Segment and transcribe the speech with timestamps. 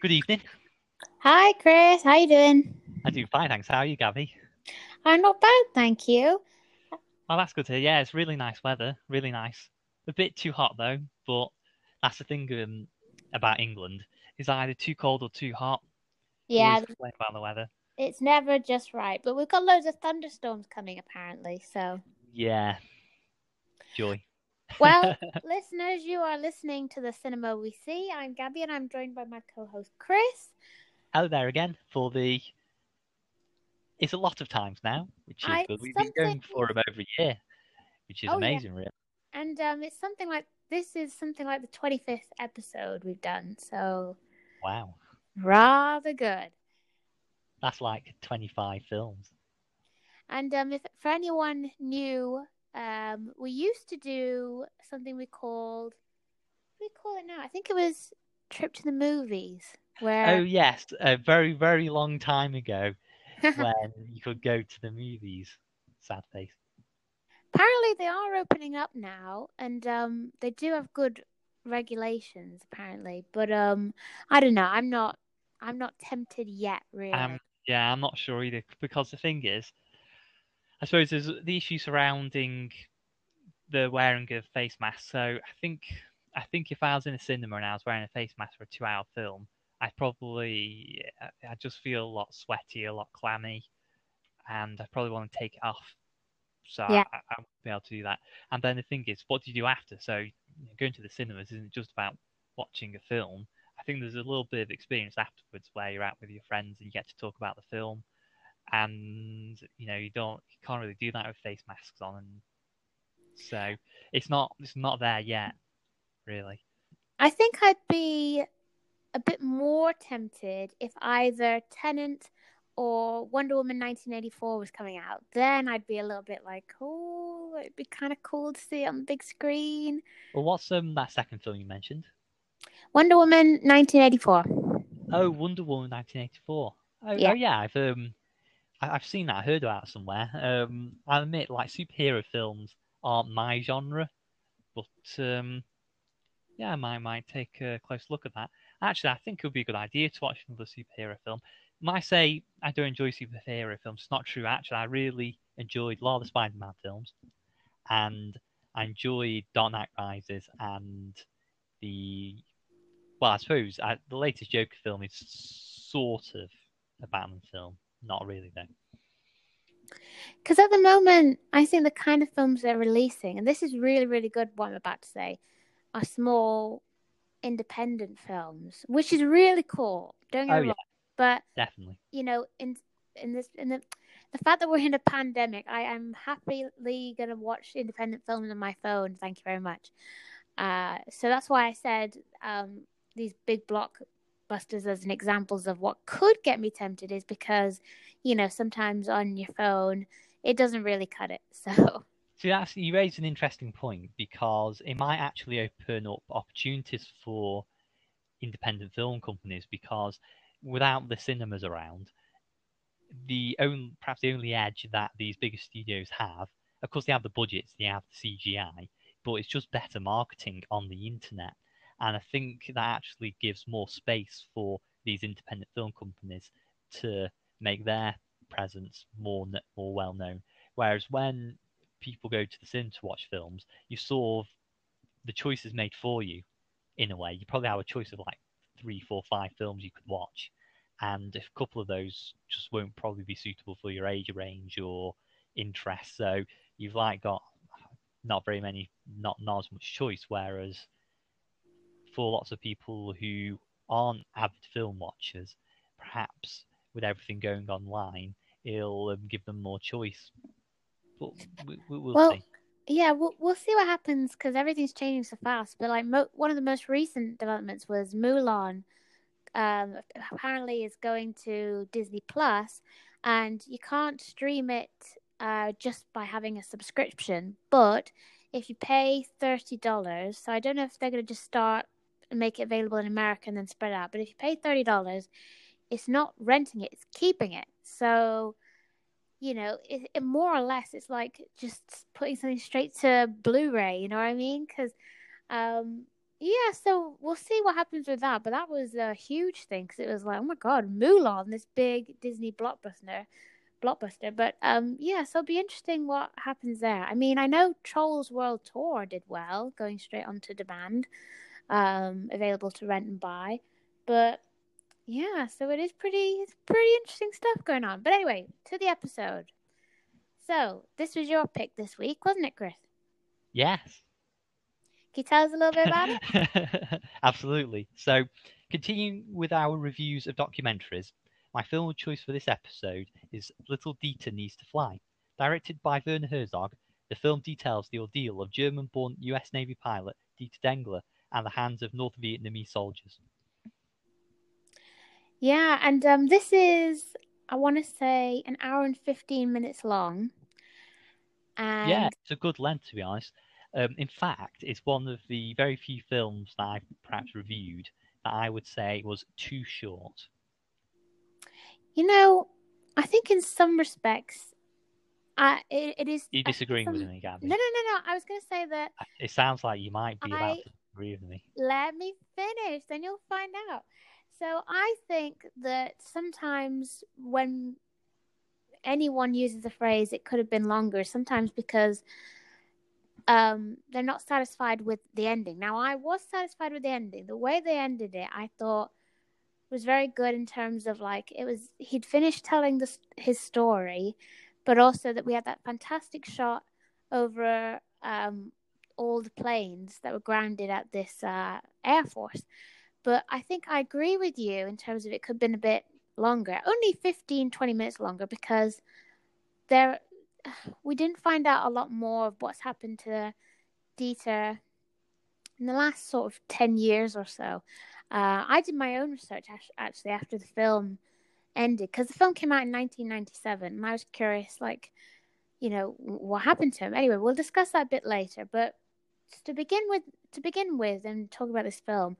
[0.00, 0.40] Good evening.
[1.18, 2.02] Hi, Chris.
[2.02, 2.74] How you doing?
[3.04, 3.68] I do fine, thanks.
[3.68, 4.32] How are you, Gaby?
[5.04, 6.40] I'm not bad, thank you.
[7.28, 7.80] Well, that's good to hear.
[7.80, 8.96] Yeah, it's really nice weather.
[9.08, 9.68] Really nice.
[10.08, 11.48] A bit too hot though, but
[12.02, 12.86] that's the thing um,
[13.34, 14.02] about England.
[14.38, 15.80] It's either too cold or too hot.
[16.48, 17.68] Yeah, about the weather.
[17.96, 21.62] it's never just right, but we've got loads of thunderstorms coming apparently.
[21.72, 22.00] So,
[22.32, 22.76] Yeah.
[23.96, 24.22] Joy.
[24.78, 28.10] Well, listeners, you are listening to the Cinema We See.
[28.14, 30.50] I'm Gaby, and I'm joined by my co-host Chris.
[31.14, 32.40] Hello there again for the.
[33.98, 35.80] It's a lot of times now, which is I- good.
[35.80, 37.36] We've been going for them every year,
[38.08, 38.46] which is Oh, yeah.
[38.46, 38.90] amazing, really.
[39.34, 44.16] And um, it's something like this is something like the 25th episode we've done, so
[44.62, 44.94] Wow.
[45.36, 46.50] rather good.
[47.60, 49.30] That's like 25 films.
[50.30, 55.94] And um, if for anyone new, um, we used to do something we called
[56.78, 57.42] what do we call it now?
[57.42, 58.12] I think it was
[58.48, 59.64] trip to the movies,
[60.00, 60.86] Where Oh, yes.
[61.00, 62.94] A very, very long time ago
[63.56, 65.48] when you could go to the movies.
[66.00, 66.50] Sad face.
[67.52, 71.24] apparently they are opening up now, and um, they do have good
[71.64, 73.24] regulations apparently.
[73.32, 73.94] But um,
[74.30, 74.68] I don't know.
[74.70, 75.18] I'm not.
[75.60, 77.12] I'm not tempted yet, really.
[77.12, 79.70] Um, yeah, I'm not sure either because the thing is,
[80.82, 82.70] I suppose there's the issue surrounding
[83.70, 85.10] the wearing of face masks.
[85.10, 85.82] So I think
[86.34, 88.56] I think if I was in a cinema and I was wearing a face mask
[88.56, 89.46] for a two-hour film,
[89.80, 91.02] I'd probably
[91.48, 93.64] I just feel a lot sweaty, a lot clammy,
[94.48, 95.94] and I probably want to take it off.
[96.66, 97.04] So Yeah.
[97.12, 98.18] I, I won't be able to do that.
[98.52, 99.96] And then the thing is, what do you do after?
[100.00, 100.32] So you
[100.66, 102.16] know, going to the cinemas isn't just about
[102.56, 103.46] watching a film.
[103.78, 106.76] I think there's a little bit of experience afterwards where you're out with your friends
[106.80, 108.02] and you get to talk about the film,
[108.72, 112.26] and you know you don't you can't really do that with face masks on, and
[113.36, 113.74] so
[114.12, 115.52] it's not it's not there yet,
[116.26, 116.60] really.
[117.18, 118.42] I think I'd be
[119.14, 122.30] a bit more tempted if either Tenet
[122.76, 125.22] or Wonder Woman 1984 was coming out.
[125.34, 128.84] Then I'd be a little bit like, oh, it'd be kind of cool to see
[128.84, 130.00] it on the big screen.
[130.32, 132.06] Well, what's um that second film you mentioned?
[132.94, 134.44] Wonder Woman 1984.
[135.12, 136.74] Oh, Wonder Woman 1984.
[137.02, 137.30] Oh, Yeah.
[137.30, 138.14] oh yeah, I've um,
[138.80, 139.36] I, I've seen that.
[139.36, 140.30] I heard about somewhere.
[140.34, 144.08] Um, I admit, like superhero films aren't my genre,
[144.74, 145.62] but um,
[146.58, 148.50] yeah, I might might take a close look at that.
[148.82, 151.40] Actually, I think it would be a good idea to watch another superhero film.
[151.80, 154.02] Might say I don't enjoy superhero films.
[154.02, 154.46] It's not true.
[154.46, 157.14] Actually, I really enjoyed a lot of the Spider-Man films,
[157.88, 158.38] and
[158.74, 161.14] I enjoyed Dark Knight Rises and
[161.80, 162.36] the
[163.20, 165.12] well, I suppose uh, the latest Joker film is
[165.90, 166.48] sort of
[167.02, 167.76] a Batman film.
[168.02, 168.62] Not really, though.
[170.42, 173.76] Because at the moment, I think the kind of films they're releasing, and this is
[173.76, 175.38] really, really good, what I'm about to say,
[175.94, 176.82] are small
[177.42, 180.14] independent films, which is really cool.
[180.32, 180.74] Don't get Oh, me yeah.
[181.16, 181.96] But Definitely.
[182.12, 182.76] you know, in
[183.16, 183.82] in this in the
[184.32, 188.58] the fact that we're in a pandemic, I am happily gonna watch independent films on
[188.58, 189.16] my phone.
[189.20, 189.90] Thank you very much.
[190.56, 192.82] Uh, so that's why I said um,
[193.16, 193.66] these big
[194.50, 197.80] blockbusters as an examples of what could get me tempted is because
[198.22, 200.06] you know sometimes on your phone
[200.42, 201.40] it doesn't really cut it.
[201.52, 202.04] So
[202.38, 207.66] So that's, you raise an interesting point because it might actually open up opportunities for
[208.42, 210.18] independent film companies because
[210.62, 212.08] without the cinemas around,
[213.26, 216.48] the only perhaps the only edge that these bigger studios have,
[216.82, 218.88] of course, they have the budgets, they have the CGI,
[219.24, 221.54] but it's just better marketing on the internet.
[222.00, 226.50] And I think that actually gives more space for these independent film companies
[227.00, 227.28] to
[227.60, 228.14] make their
[228.48, 229.46] presence more
[229.76, 230.42] more well known.
[230.74, 231.56] Whereas when
[232.00, 234.50] people go to the cinema to watch films, you sort of
[235.24, 236.42] the choice is made for you
[236.98, 237.32] in a way.
[237.32, 238.38] You probably have a choice of like
[238.80, 240.50] three, four, five films you could watch,
[241.00, 245.14] and a couple of those just won't probably be suitable for your age range or
[245.56, 246.16] interest.
[246.16, 246.44] So
[246.78, 247.42] you've like got
[248.24, 250.24] not very many, not not as much choice.
[250.28, 250.78] Whereas
[252.14, 255.56] for lots of people who aren't avid film watchers,
[255.98, 256.64] perhaps
[256.94, 258.34] with everything going online,
[258.64, 260.30] it'll um, give them more choice.
[261.18, 261.30] But
[261.66, 262.42] we, we, we'll Well, see.
[262.86, 265.76] yeah, we'll we'll see what happens because everything's changing so fast.
[265.78, 268.84] But like mo- one of the most recent developments was Mulan.
[269.52, 269.96] Um,
[270.30, 272.82] apparently is going to Disney Plus,
[273.24, 274.90] and you can't stream it
[275.40, 277.56] uh, just by having a subscription.
[277.68, 278.12] But
[278.52, 281.86] if you pay thirty dollars, so I don't know if they're going to just start
[282.30, 284.12] and make it available in America and then spread out.
[284.12, 285.28] But if you pay thirty dollars,
[285.90, 287.66] it's not renting it; it's keeping it.
[287.82, 288.54] So
[289.40, 291.82] you know, it, it more or less it's like just
[292.14, 293.98] putting something straight to Blu-ray.
[293.98, 294.66] You know what I mean?
[294.66, 294.92] Because
[295.48, 296.04] um,
[296.40, 298.42] yeah, so we'll see what happens with that.
[298.42, 301.66] But that was a huge thing because it was like, oh my god, Mulan, this
[301.74, 303.26] big Disney blockbuster,
[303.82, 304.34] blockbuster.
[304.34, 307.04] But um, yeah, so it'll be interesting what happens there.
[307.04, 311.06] I mean, I know Trolls World Tour did well, going straight onto demand,
[311.70, 313.60] um, available to rent and buy.
[314.06, 314.40] But
[315.06, 318.02] yeah, so it is pretty, it's pretty interesting stuff going on.
[318.02, 319.46] But anyway, to the episode.
[320.46, 322.74] So this was your pick this week, wasn't it, Chris?
[323.52, 324.02] Yes.
[325.14, 327.02] Can you tell us a little bit about it?
[327.22, 327.88] Absolutely.
[327.96, 328.24] So,
[328.70, 331.10] continuing with our reviews of documentaries,
[331.52, 335.00] my film of choice for this episode is Little Dieter Needs to Fly.
[335.36, 336.74] Directed by Werner Herzog,
[337.08, 341.00] the film details the ordeal of German born US Navy pilot Dieter Dengler
[341.32, 343.20] at the hands of North Vietnamese soldiers.
[345.40, 347.14] Yeah, and um, this is,
[347.48, 350.30] I want to say, an hour and 15 minutes long.
[351.56, 353.32] And Yeah, it's a good length to be honest.
[353.74, 357.88] Um, in fact, it's one of the very few films that I've perhaps reviewed
[358.24, 360.28] that I would say was too short.
[361.94, 362.48] You know,
[362.96, 364.54] I think in some respects,
[365.36, 366.26] I it, it is.
[366.32, 367.46] You I- disagreeing with me, Gaby?
[367.46, 367.98] No, no, no, no.
[368.06, 368.92] I was going to say that.
[369.18, 371.42] It sounds like you might be about to agree with me.
[371.56, 373.84] Let me finish, then you'll find out.
[374.38, 377.76] So I think that sometimes when
[378.84, 382.02] anyone uses the phrase "it could have been longer," sometimes because
[383.28, 385.58] um, they're not satisfied with the ending.
[385.58, 387.26] Now, I was satisfied with the ending.
[387.26, 388.90] The way they ended it, I thought
[389.70, 394.16] was very good in terms of like it was he'd finished telling the, his story,
[394.64, 396.64] but also that we had that fantastic shot
[397.12, 398.52] over um,
[399.00, 402.42] all the planes that were grounded at this uh, air force.
[403.02, 405.68] But I think I agree with you in terms of it could have been a
[405.72, 405.84] bit
[406.18, 408.78] longer, only 15, 20 minutes longer because
[409.68, 410.00] there
[410.84, 413.32] we didn't find out a lot more of what's happened to
[413.98, 414.58] Dieter
[415.58, 417.62] in the last sort of 10 years or so.
[418.10, 419.46] Uh, I did my own research
[419.78, 420.98] actually after the film
[421.56, 424.90] ended because the film came out in 1997 and I was curious, like,
[425.58, 426.92] you know, what happened to him.
[426.92, 428.46] Anyway, we'll discuss that a bit later.
[428.50, 428.74] But
[429.44, 432.16] to begin with, to begin with, and talk about this film,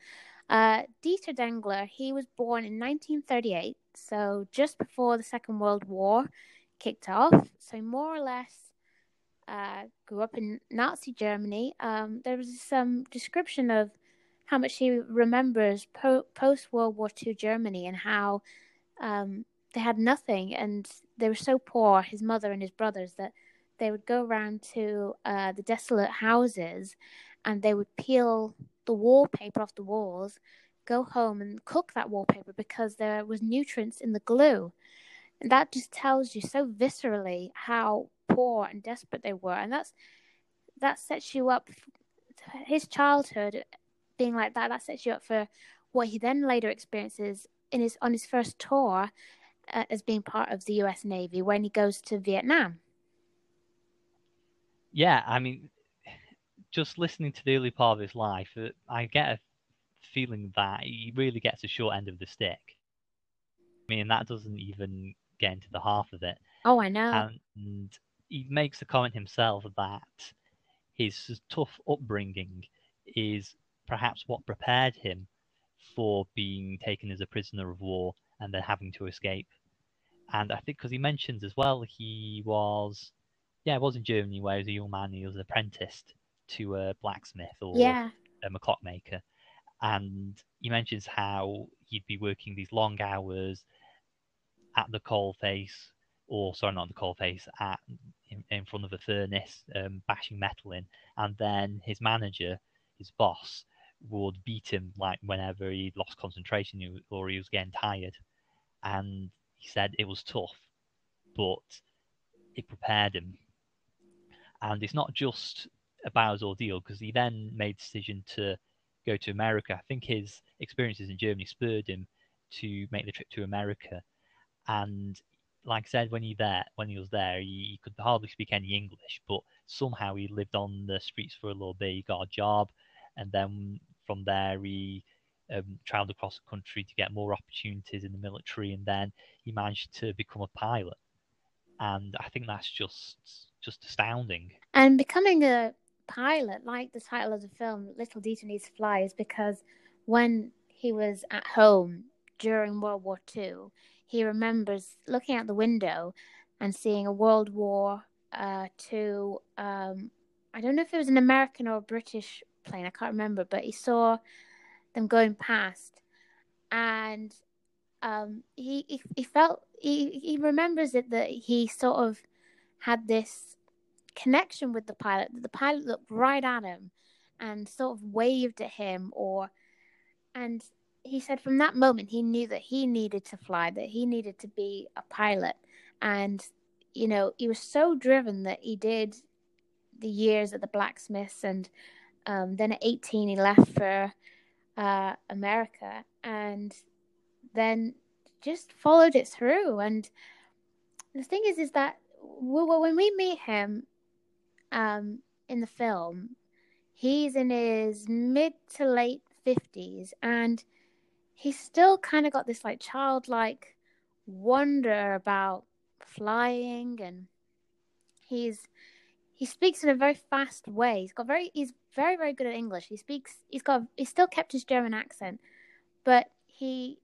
[0.48, 6.28] uh, Dieter Dengler, he was born in 1938, so just before the Second World War
[6.80, 7.48] kicked off.
[7.60, 8.52] So more or less
[9.46, 11.74] uh, grew up in Nazi Germany.
[11.78, 13.90] Um, there was some description of
[14.46, 18.42] how much he remembers po- post World War II Germany and how
[19.00, 23.32] um, they had nothing and they were so poor, his mother and his brothers, that
[23.80, 26.94] they would go around to uh, the desolate houses
[27.44, 28.54] and they would peel
[28.86, 30.38] the wallpaper off the walls,
[30.84, 34.72] go home and cook that wallpaper because there was nutrients in the glue.
[35.40, 39.54] And that just tells you so viscerally how poor and desperate they were.
[39.54, 39.94] And that's
[40.80, 41.68] that sets you up
[42.66, 43.64] his childhood
[44.18, 45.48] being like that, that sets you up for
[45.92, 49.10] what he then later experiences in his on his first tour
[49.72, 52.80] uh, as being part of the US Navy when he goes to Vietnam.
[54.92, 55.70] Yeah, I mean,
[56.72, 59.40] just listening to the early part of his life, uh, I get a
[60.12, 62.60] feeling that he really gets a short end of the stick.
[63.88, 66.38] I mean, that doesn't even get into the half of it.
[66.64, 67.30] Oh, I know.
[67.52, 67.98] And
[68.28, 70.32] he makes the comment himself that
[70.94, 72.64] his tough upbringing
[73.16, 75.26] is perhaps what prepared him
[75.94, 79.48] for being taken as a prisoner of war and then having to escape.
[80.32, 83.12] And I think because he mentions as well, he was,
[83.64, 86.14] yeah, it was in Germany where he was a young man, he was apprenticed
[86.48, 88.10] to a blacksmith or yeah.
[88.46, 89.20] um, a clockmaker.
[89.82, 93.64] And he mentions how he'd be working these long hours
[94.76, 95.90] at the coal face,
[96.28, 97.78] or sorry, not the coal face, at
[98.30, 100.86] in, in front of a furnace, um, bashing metal in,
[101.16, 102.58] and then his manager,
[102.98, 103.64] his boss,
[104.08, 108.14] would beat him like whenever he lost concentration or he was getting tired.
[108.82, 110.56] And he said it was tough,
[111.36, 111.58] but
[112.56, 113.36] it prepared him.
[114.62, 115.68] And it's not just
[116.04, 118.56] about his ordeal because he then made the decision to
[119.06, 119.74] go to America.
[119.74, 122.06] I think his experiences in Germany spurred him
[122.60, 124.02] to make the trip to America.
[124.68, 125.20] And
[125.64, 128.48] like I said, when he there, when he was there, he, he could hardly speak
[128.52, 131.92] any English, but somehow he lived on the streets for a little bit.
[131.92, 132.68] He got a job,
[133.16, 135.04] and then from there he
[135.54, 139.12] um, traveled across the country to get more opportunities in the military, and then
[139.44, 140.96] he managed to become a pilot.
[141.78, 143.16] And I think that's just
[143.60, 144.50] just astounding.
[144.74, 145.74] And becoming a
[146.06, 149.62] pilot, like the title of the film, Little Dieter Needs to Fly, is because
[150.06, 152.04] when he was at home
[152.38, 153.70] during World War II,
[154.06, 156.14] he remembers looking out the window
[156.60, 159.36] and seeing a World War uh, II.
[159.56, 160.10] Um,
[160.52, 162.86] I don't know if it was an American or a British plane.
[162.86, 164.18] I can't remember, but he saw
[164.94, 166.00] them going past,
[166.72, 167.32] and
[168.02, 172.20] um, he, he he felt he he remembers it that he sort of
[172.80, 173.56] had this
[174.14, 175.28] connection with the pilot.
[175.32, 176.90] That the pilot looked right at him
[177.38, 179.50] and sort of waved at him, or
[180.34, 180.62] and
[181.02, 184.38] he said from that moment he knew that he needed to fly, that he needed
[184.40, 185.56] to be a pilot,
[186.02, 186.46] and
[186.92, 189.14] you know he was so driven that he did
[189.98, 191.68] the years at the blacksmiths, and
[192.26, 194.12] um, then at eighteen he left for
[194.76, 196.74] uh, America, and
[197.54, 197.94] then
[198.42, 199.80] just followed it through.
[199.80, 200.08] And
[201.14, 203.86] the thing is, is that when we meet him
[204.72, 206.36] um, in the film,
[206.92, 210.62] he's in his mid to late fifties, and
[211.34, 213.76] he's still kind of got this like childlike
[214.26, 215.64] wonder about
[216.00, 217.26] flying, and
[218.28, 218.68] he's
[219.34, 221.00] he speaks in a very fast way.
[221.00, 222.86] He's got very he's very very good at English.
[222.88, 225.40] He speaks he's got he's still kept his German accent,
[226.04, 226.98] but he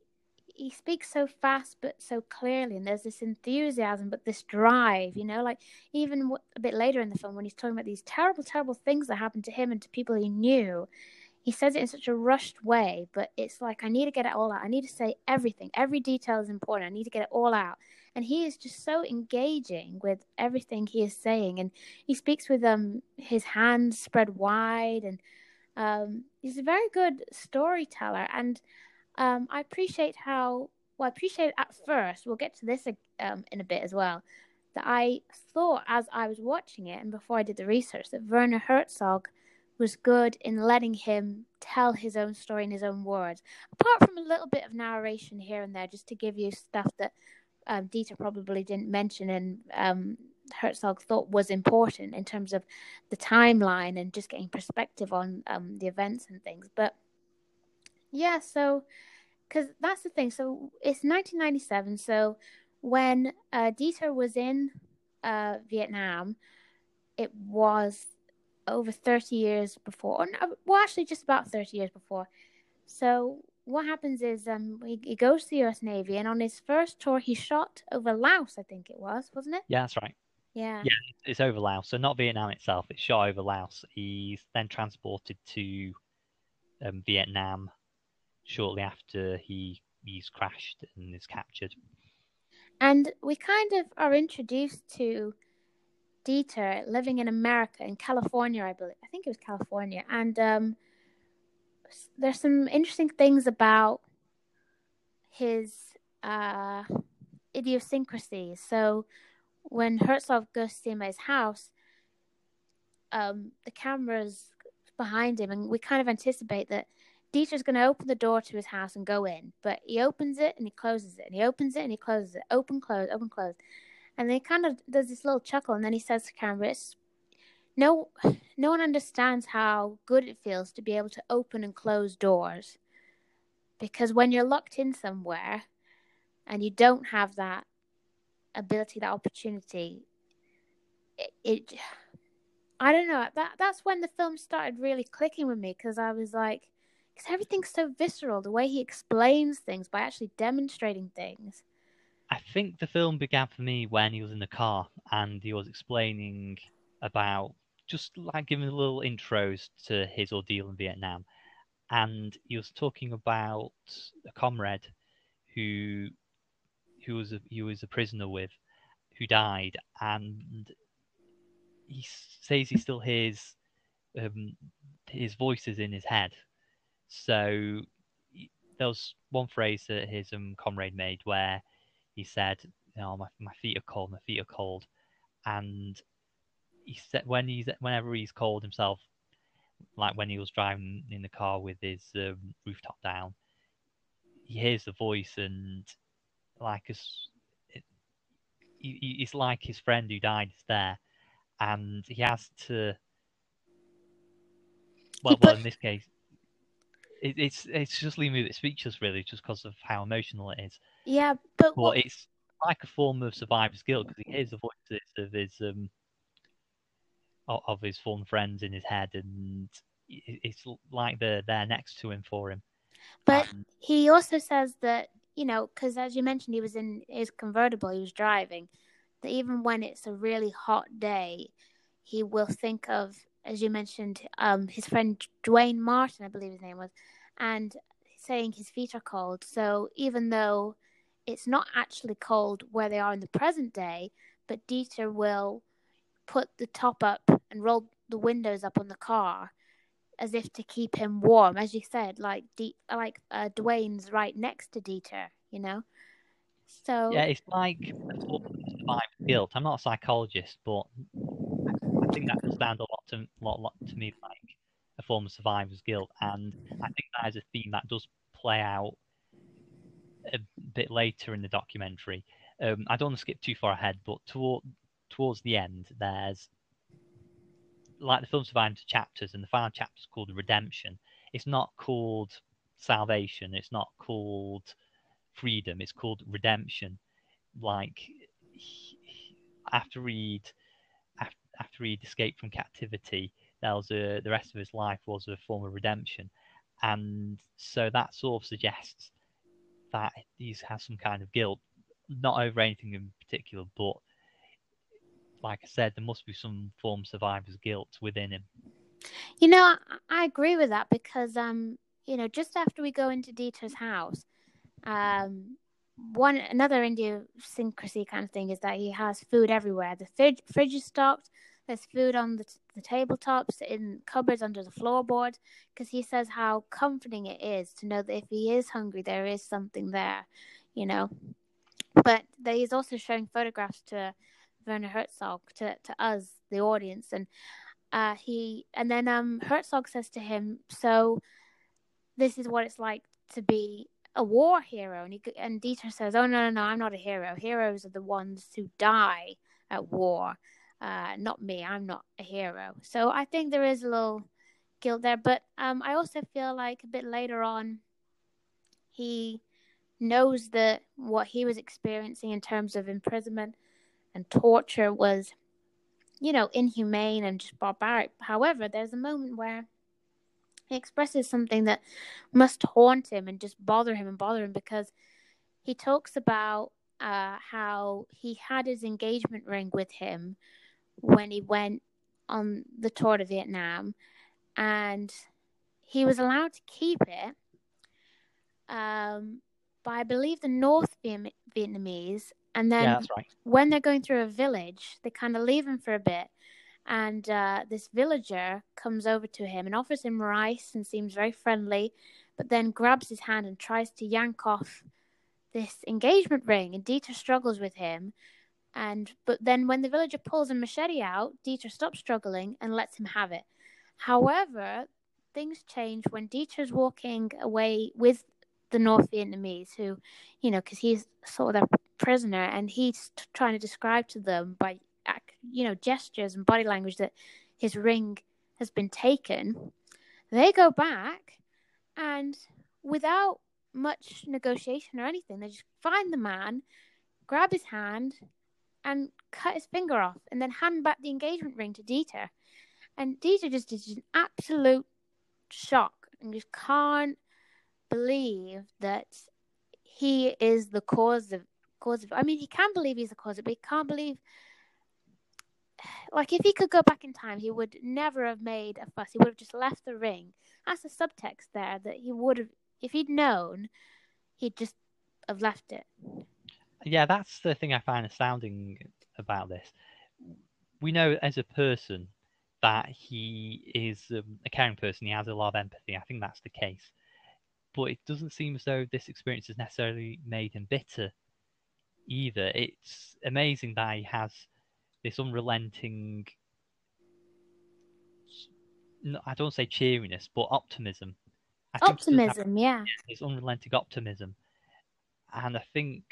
[0.56, 5.24] he speaks so fast but so clearly and there's this enthusiasm but this drive you
[5.24, 5.58] know like
[5.92, 9.06] even a bit later in the film when he's talking about these terrible terrible things
[9.06, 10.88] that happened to him and to people he knew
[11.42, 14.26] he says it in such a rushed way but it's like i need to get
[14.26, 14.62] it all out.
[14.62, 15.70] I need to say everything.
[15.74, 16.90] Every detail is important.
[16.90, 17.78] I need to get it all out.
[18.14, 21.70] And he is just so engaging with everything he is saying and
[22.06, 25.20] he speaks with um his hands spread wide and
[25.76, 28.60] um, he's a very good storyteller and
[29.18, 32.26] um, I appreciate how well I appreciate at first.
[32.26, 32.86] We'll get to this
[33.20, 34.22] um, in a bit as well.
[34.74, 35.20] That I
[35.54, 39.28] thought as I was watching it and before I did the research that Werner Herzog
[39.78, 43.42] was good in letting him tell his own story in his own words.
[43.72, 46.90] Apart from a little bit of narration here and there, just to give you stuff
[46.98, 47.12] that
[47.66, 50.16] um, Dieter probably didn't mention and um,
[50.52, 52.62] Herzog thought was important in terms of
[53.10, 56.68] the timeline and just getting perspective on um, the events and things.
[56.74, 56.94] But
[58.16, 58.84] yeah, so
[59.48, 60.30] because that's the thing.
[60.30, 61.98] So it's 1997.
[61.98, 62.36] So
[62.80, 64.70] when uh, Dieter was in
[65.22, 66.36] uh, Vietnam,
[67.16, 68.06] it was
[68.66, 70.20] over 30 years before.
[70.20, 72.28] Or no, well, actually, just about 30 years before.
[72.86, 75.82] So what happens is um he, he goes to the U.S.
[75.82, 78.56] Navy, and on his first tour, he shot over Laos.
[78.58, 79.62] I think it was, wasn't it?
[79.68, 80.14] Yeah, that's right.
[80.54, 80.82] Yeah.
[80.84, 80.92] Yeah,
[81.26, 81.88] it's over Laos.
[81.88, 82.86] So not Vietnam itself.
[82.88, 83.84] It's shot over Laos.
[83.94, 85.92] He's then transported to
[86.84, 87.70] um, Vietnam
[88.46, 91.74] shortly after he he's crashed and is captured.
[92.80, 95.34] And we kind of are introduced to
[96.24, 98.96] Dieter living in America, in California, I believe.
[99.02, 100.04] I think it was California.
[100.10, 100.76] And um,
[102.18, 104.00] there's some interesting things about
[105.30, 105.74] his
[106.22, 106.84] uh,
[107.54, 108.60] idiosyncrasies.
[108.60, 109.06] So
[109.62, 111.70] when Herzog goes to him at his house,
[113.12, 114.50] um, the camera's
[114.96, 116.86] behind him, and we kind of anticipate that
[117.36, 120.38] Dieter's going to open the door to his house and go in, but he opens
[120.38, 123.10] it and he closes it, and he opens it and he closes it, open, close,
[123.12, 123.52] open, close,
[124.16, 126.74] and then he kind of does this little chuckle, and then he says to camera,
[127.76, 128.08] "No,
[128.56, 132.78] no one understands how good it feels to be able to open and close doors,
[133.78, 135.64] because when you're locked in somewhere,
[136.46, 137.66] and you don't have that
[138.54, 140.06] ability, that opportunity,
[141.18, 141.74] it, it
[142.80, 143.26] I don't know.
[143.34, 146.68] That that's when the film started really clicking with me because I was like,
[147.16, 148.42] because everything's so visceral.
[148.42, 151.62] The way he explains things by actually demonstrating things.
[152.30, 155.52] I think the film began for me when he was in the car and he
[155.52, 156.58] was explaining
[157.00, 157.54] about
[157.86, 161.24] just like giving little intros to his ordeal in Vietnam.
[161.90, 163.70] And he was talking about
[164.26, 164.86] a comrade
[165.54, 166.08] who
[167.06, 168.50] who was a, he was a prisoner with
[169.16, 170.68] who died and
[171.86, 172.04] he
[172.42, 173.54] says he still hears
[174.20, 174.56] um,
[175.08, 176.32] his voices in his head
[177.08, 177.80] so
[178.78, 181.62] there was one phrase that his um, comrade made where
[182.14, 184.84] he said, "You know, my my feet are cold, my feet are cold,"
[185.44, 186.00] and
[186.84, 189.00] he said when he's whenever he's cold himself,
[189.96, 193.34] like when he was driving in the car with his um, rooftop down,
[194.44, 195.84] he hears the voice and
[196.60, 197.28] like it's
[197.70, 197.84] it,
[198.80, 200.98] it's like his friend who died is there,
[201.60, 202.94] and he has to.
[205.24, 206.04] Well, well, in this case,
[207.22, 210.50] it, it's it's just leaving me a bit speechless, really, just because of how emotional
[210.50, 210.78] it is.
[211.04, 211.98] Yeah, but well, what...
[211.98, 212.26] it's
[212.64, 215.90] like a form of survivor's guilt because he hears the voices of his um
[217.48, 219.68] of his fallen friends in his head, and
[220.08, 222.62] it's like they're there next to him for him.
[223.24, 227.02] But um, he also says that you know, because as you mentioned, he was in
[227.08, 228.68] his convertible, he was driving.
[229.22, 231.48] That even when it's a really hot day,
[232.02, 236.62] he will think of as you mentioned, um, his friend Duane Martin, I believe his
[236.62, 236.90] name was,
[237.38, 237.74] and
[238.18, 239.44] saying his feet are cold.
[239.44, 240.76] So even though
[241.26, 244.10] it's not actually cold where they are in the present day,
[244.48, 245.62] but Dieter will
[246.26, 249.52] put the top up and roll the windows up on the car
[250.18, 254.36] as if to keep him warm, as you said, like D- like uh, Duane's right
[254.36, 255.82] next to Dieter, you know.
[256.84, 257.78] So yeah, it's like
[258.20, 259.50] survivor's guilt.
[259.54, 260.84] I'm not a psychologist, but
[262.08, 264.56] I think that can sound a lot to lot, lot to me like
[264.98, 268.60] a form of survivor's guilt, and I think that is a theme that does play
[268.60, 268.94] out
[270.32, 270.38] a
[270.74, 272.24] bit later in the documentary.
[272.60, 274.64] Um, I don't want to skip too far ahead, but toward,
[275.10, 276.48] towards the end, there's
[278.00, 280.98] like the film's divided into chapters, and the final chapter is called Redemption.
[281.32, 282.32] It's not called
[282.78, 283.54] Salvation.
[283.54, 284.74] It's not called
[285.34, 285.80] Freedom.
[285.80, 286.98] It's called Redemption.
[287.60, 288.00] Like
[289.72, 290.65] after Reed, after,
[291.60, 293.32] after he'd escaped from captivity,
[293.62, 296.30] that was a, the rest of his life was a form of redemption,
[296.82, 299.10] and so that sort of suggests
[299.92, 301.58] that he has some kind of guilt,
[302.08, 303.94] not over anything in particular, but
[305.42, 308.44] like I said, there must be some form of survivor's guilt within him.
[309.38, 313.08] You know, I, I agree with that because, um, you know, just after we go
[313.10, 314.24] into Dieter's house,
[314.84, 315.56] um,
[315.96, 319.96] one another idiosyncrasy kind of thing is that he has food everywhere.
[319.96, 321.30] The fridge, fridge is stocked.
[321.66, 325.34] There's food on the, the tabletops, in cupboards under the floorboard,
[325.74, 329.26] because he says how comforting it is to know that if he is hungry, there
[329.26, 330.26] is something there,
[330.74, 331.10] you know.
[332.04, 334.14] But he's also showing photographs to
[334.66, 337.26] Werner Herzog to, to us, the audience, and
[337.92, 341.20] uh, he and then um, Herzog says to him, "So
[342.16, 343.02] this is what it's like
[343.34, 346.78] to be a war hero." And he and Dieter says, "Oh no, no, no, I'm
[346.78, 347.34] not a hero.
[347.36, 349.36] Heroes are the ones who die
[349.70, 350.38] at war,
[350.80, 351.64] uh, not me.
[351.64, 354.22] I'm not a hero." So I think there is a little
[354.80, 357.78] guilt there, but um, I also feel like a bit later on,
[358.90, 359.40] he
[360.00, 363.54] knows that what he was experiencing in terms of imprisonment
[364.14, 365.32] and torture was,
[366.20, 368.10] you know, inhumane and just barbaric.
[368.20, 369.66] However, there's a moment where
[370.66, 371.80] he expresses something that
[372.32, 374.92] must haunt him and just bother him and bother him because
[375.62, 380.36] he talks about uh, how he had his engagement ring with him
[380.96, 381.82] when he went
[382.28, 383.94] on the tour to Vietnam,
[384.56, 385.12] and
[385.84, 387.34] he was allowed to keep it.
[388.68, 389.40] Um,
[389.84, 393.26] by I believe the North Vietnamese and then yeah, right.
[393.44, 396.28] when they're going through a village, they kind of leave him for a bit.
[396.86, 401.32] And uh, this villager comes over to him and offers him rice and seems very
[401.32, 401.92] friendly,
[402.36, 404.82] but then grabs his hand and tries to yank off
[405.52, 406.74] this engagement ring.
[406.74, 408.12] And Dieter struggles with him.
[408.74, 412.98] And but then when the villager pulls a machete out, Dieter stops struggling and lets
[412.98, 413.44] him have it.
[413.96, 414.84] However,
[415.34, 418.24] things change when Dieter's walking away with
[418.70, 419.98] the North Vietnamese, who,
[420.40, 424.20] you know, because he's sort of their prisoner, and he's t- trying to describe to
[424.20, 424.78] them by,
[425.42, 427.12] you know, gestures and body language that
[427.56, 428.18] his ring
[428.58, 429.72] has been taken.
[430.30, 431.38] They go back,
[431.96, 432.36] and
[432.82, 433.40] without
[433.72, 436.62] much negotiation or anything, they just find the man,
[437.26, 438.14] grab his hand,
[438.84, 442.28] and cut his finger off, and then hand back the engagement ring to Dieter.
[442.96, 444.86] And Dieter just is an absolute
[445.50, 447.18] shock and just can't
[447.90, 449.06] believe that
[449.82, 451.42] he is the cause of
[451.80, 454.16] cause of I mean he can believe he's the cause of but he can't believe
[456.12, 459.10] like if he could go back in time he would never have made a fuss.
[459.12, 460.32] He would have just left the ring.
[460.66, 462.48] That's the subtext there that he would have
[462.82, 463.68] if he'd known,
[464.36, 464.74] he'd just
[465.28, 465.84] have left it.
[466.84, 468.78] Yeah, that's the thing I find astounding
[469.18, 469.66] about this.
[470.80, 472.06] We know as a person
[472.62, 475.06] that he is um, a caring person.
[475.06, 475.96] He has a lot of empathy.
[475.96, 476.90] I think that's the case
[477.76, 481.12] but it doesn't seem as though this experience has necessarily made him bitter
[482.08, 482.50] either.
[482.54, 484.32] It's amazing that he has
[485.06, 486.26] this unrelenting,
[489.24, 491.14] I don't say cheeriness, but optimism.
[491.72, 492.84] I optimism, yeah.
[493.06, 494.34] His unrelenting optimism.
[495.32, 496.02] And I think